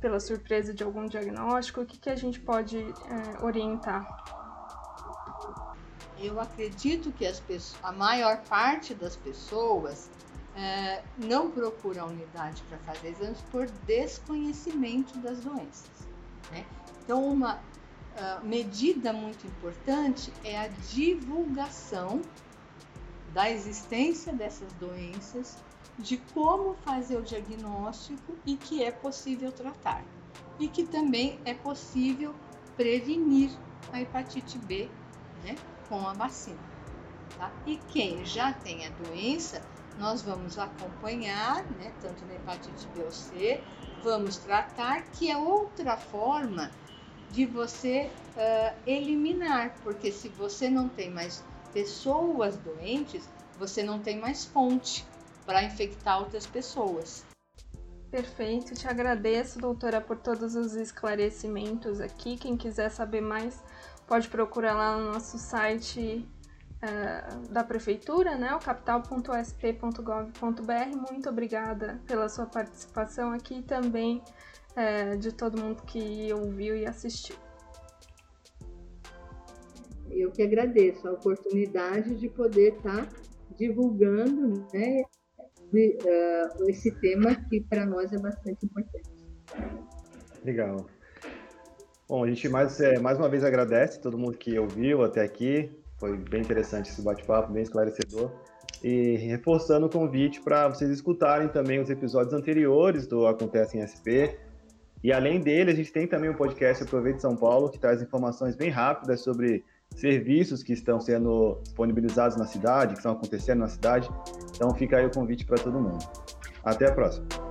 pela 0.00 0.20
surpresa 0.20 0.72
de 0.72 0.84
algum 0.84 1.06
diagnóstico, 1.06 1.80
o 1.80 1.86
que, 1.86 1.98
que 1.98 2.08
a 2.08 2.14
gente 2.14 2.38
pode 2.38 2.78
é, 2.78 3.44
orientar? 3.44 4.06
eu 6.20 6.40
acredito 6.40 7.12
que 7.12 7.26
as 7.26 7.40
pessoas, 7.40 7.82
a 7.82 7.92
maior 7.92 8.38
parte 8.48 8.94
das 8.94 9.16
pessoas 9.16 10.10
é, 10.56 11.02
não 11.16 11.50
procura 11.50 12.02
a 12.02 12.06
unidade 12.06 12.62
para 12.68 12.78
fazer 12.78 13.10
exames 13.10 13.40
por 13.50 13.66
desconhecimento 13.86 15.16
das 15.18 15.40
doenças. 15.40 16.08
Né? 16.50 16.64
Então, 17.04 17.24
uma 17.24 17.60
uh, 18.18 18.44
medida 18.44 19.12
muito 19.12 19.46
importante 19.46 20.32
é 20.44 20.58
a 20.58 20.68
divulgação 20.68 22.20
da 23.32 23.50
existência 23.50 24.32
dessas 24.32 24.72
doenças, 24.74 25.58
de 25.98 26.16
como 26.32 26.74
fazer 26.84 27.16
o 27.16 27.22
diagnóstico 27.22 28.36
e 28.46 28.56
que 28.56 28.82
é 28.82 28.90
possível 28.90 29.52
tratar. 29.52 30.04
E 30.58 30.68
que 30.68 30.84
também 30.84 31.38
é 31.44 31.54
possível 31.54 32.34
prevenir 32.76 33.50
a 33.92 34.00
hepatite 34.00 34.58
B 34.58 34.88
né, 35.44 35.56
com 35.88 36.06
a 36.06 36.12
vacina. 36.12 36.58
Tá? 37.36 37.50
E 37.66 37.76
quem 37.88 38.24
já 38.24 38.52
tem 38.52 38.86
a 38.86 38.90
doença, 38.90 39.62
nós 39.98 40.22
vamos 40.22 40.58
acompanhar, 40.58 41.64
né, 41.72 41.92
tanto 42.00 42.24
na 42.26 42.34
hepatite 42.34 42.86
B 42.94 43.02
ou 43.02 43.10
C, 43.10 43.60
vamos 44.02 44.36
tratar, 44.38 45.02
que 45.10 45.30
é 45.30 45.36
outra 45.36 45.96
forma 45.96 46.70
de 47.30 47.46
você 47.46 48.10
uh, 48.36 48.74
eliminar, 48.86 49.74
porque 49.82 50.10
se 50.10 50.28
você 50.28 50.70
não 50.70 50.88
tem 50.88 51.10
mais 51.10 51.44
pessoas 51.72 52.56
doentes, 52.56 53.28
você 53.58 53.82
não 53.82 53.98
tem 53.98 54.18
mais 54.18 54.44
fonte 54.44 55.04
para 55.44 55.64
infectar 55.64 56.20
outras 56.20 56.46
pessoas. 56.46 57.24
Perfeito, 58.10 58.74
te 58.74 58.88
agradeço, 58.88 59.58
doutora, 59.58 60.00
por 60.00 60.16
todos 60.16 60.54
os 60.54 60.74
esclarecimentos 60.74 62.00
aqui. 62.00 62.38
Quem 62.38 62.56
quiser 62.56 62.90
saber 62.90 63.20
mais, 63.20 63.62
pode 64.06 64.28
procurar 64.28 64.72
lá 64.74 64.96
no 64.96 65.12
nosso 65.12 65.36
site 65.36 66.26
uh, 66.82 67.52
da 67.52 67.62
prefeitura, 67.62 68.34
né, 68.36 68.54
o 68.54 68.58
capital.sp.gov.br. 68.58 71.10
Muito 71.10 71.28
obrigada 71.28 72.00
pela 72.06 72.30
sua 72.30 72.46
participação 72.46 73.32
aqui 73.32 73.60
também 73.60 74.22
uh, 74.78 75.16
de 75.18 75.32
todo 75.32 75.60
mundo 75.60 75.82
que 75.82 76.32
ouviu 76.32 76.76
e 76.76 76.86
assistiu. 76.86 77.36
Eu 80.10 80.30
que 80.30 80.42
agradeço 80.42 81.06
a 81.06 81.12
oportunidade 81.12 82.14
de 82.14 82.28
poder 82.28 82.74
estar 82.76 83.06
tá 83.06 83.12
divulgando 83.58 84.66
né, 84.72 85.02
de, 85.72 85.98
uh, 86.02 86.70
esse 86.70 86.90
tema 87.00 87.34
que 87.48 87.60
para 87.60 87.84
nós 87.84 88.12
é 88.12 88.18
bastante 88.18 88.64
importante. 88.64 89.10
Legal. 90.44 90.86
Bom, 92.08 92.24
a 92.24 92.28
gente 92.28 92.48
mais, 92.48 92.80
é, 92.80 92.98
mais 92.98 93.18
uma 93.18 93.28
vez 93.28 93.44
agradece 93.44 94.00
todo 94.00 94.16
mundo 94.16 94.38
que 94.38 94.58
ouviu 94.58 95.04
até 95.04 95.22
aqui. 95.22 95.70
Foi 95.98 96.16
bem 96.16 96.40
interessante 96.40 96.88
esse 96.88 97.02
bate-papo, 97.02 97.52
bem 97.52 97.62
esclarecedor. 97.62 98.30
E 98.82 99.16
reforçando 99.16 99.86
o 99.86 99.90
convite 99.90 100.40
para 100.40 100.68
vocês 100.68 100.90
escutarem 100.90 101.48
também 101.48 101.80
os 101.80 101.90
episódios 101.90 102.32
anteriores 102.32 103.06
do 103.06 103.26
Acontece 103.26 103.76
em 103.76 103.84
SP. 103.84 104.38
E 105.02 105.12
além 105.12 105.40
dele, 105.40 105.70
a 105.70 105.74
gente 105.74 105.92
tem 105.92 106.06
também 106.06 106.28
o 106.28 106.32
um 106.32 106.36
podcast 106.36 106.82
Aproveite 106.82 107.20
São 107.20 107.36
Paulo, 107.36 107.70
que 107.70 107.78
traz 107.78 108.02
informações 108.02 108.56
bem 108.56 108.70
rápidas 108.70 109.20
sobre 109.20 109.64
serviços 109.94 110.62
que 110.62 110.72
estão 110.72 111.00
sendo 111.00 111.60
disponibilizados 111.62 112.36
na 112.36 112.44
cidade, 112.44 112.92
que 112.92 112.98
estão 112.98 113.12
acontecendo 113.12 113.60
na 113.60 113.68
cidade. 113.68 114.08
Então 114.54 114.74
fica 114.74 114.98
aí 114.98 115.06
o 115.06 115.10
convite 115.10 115.44
para 115.44 115.56
todo 115.56 115.80
mundo. 115.80 116.04
Até 116.64 116.88
a 116.88 116.92
próxima. 116.92 117.47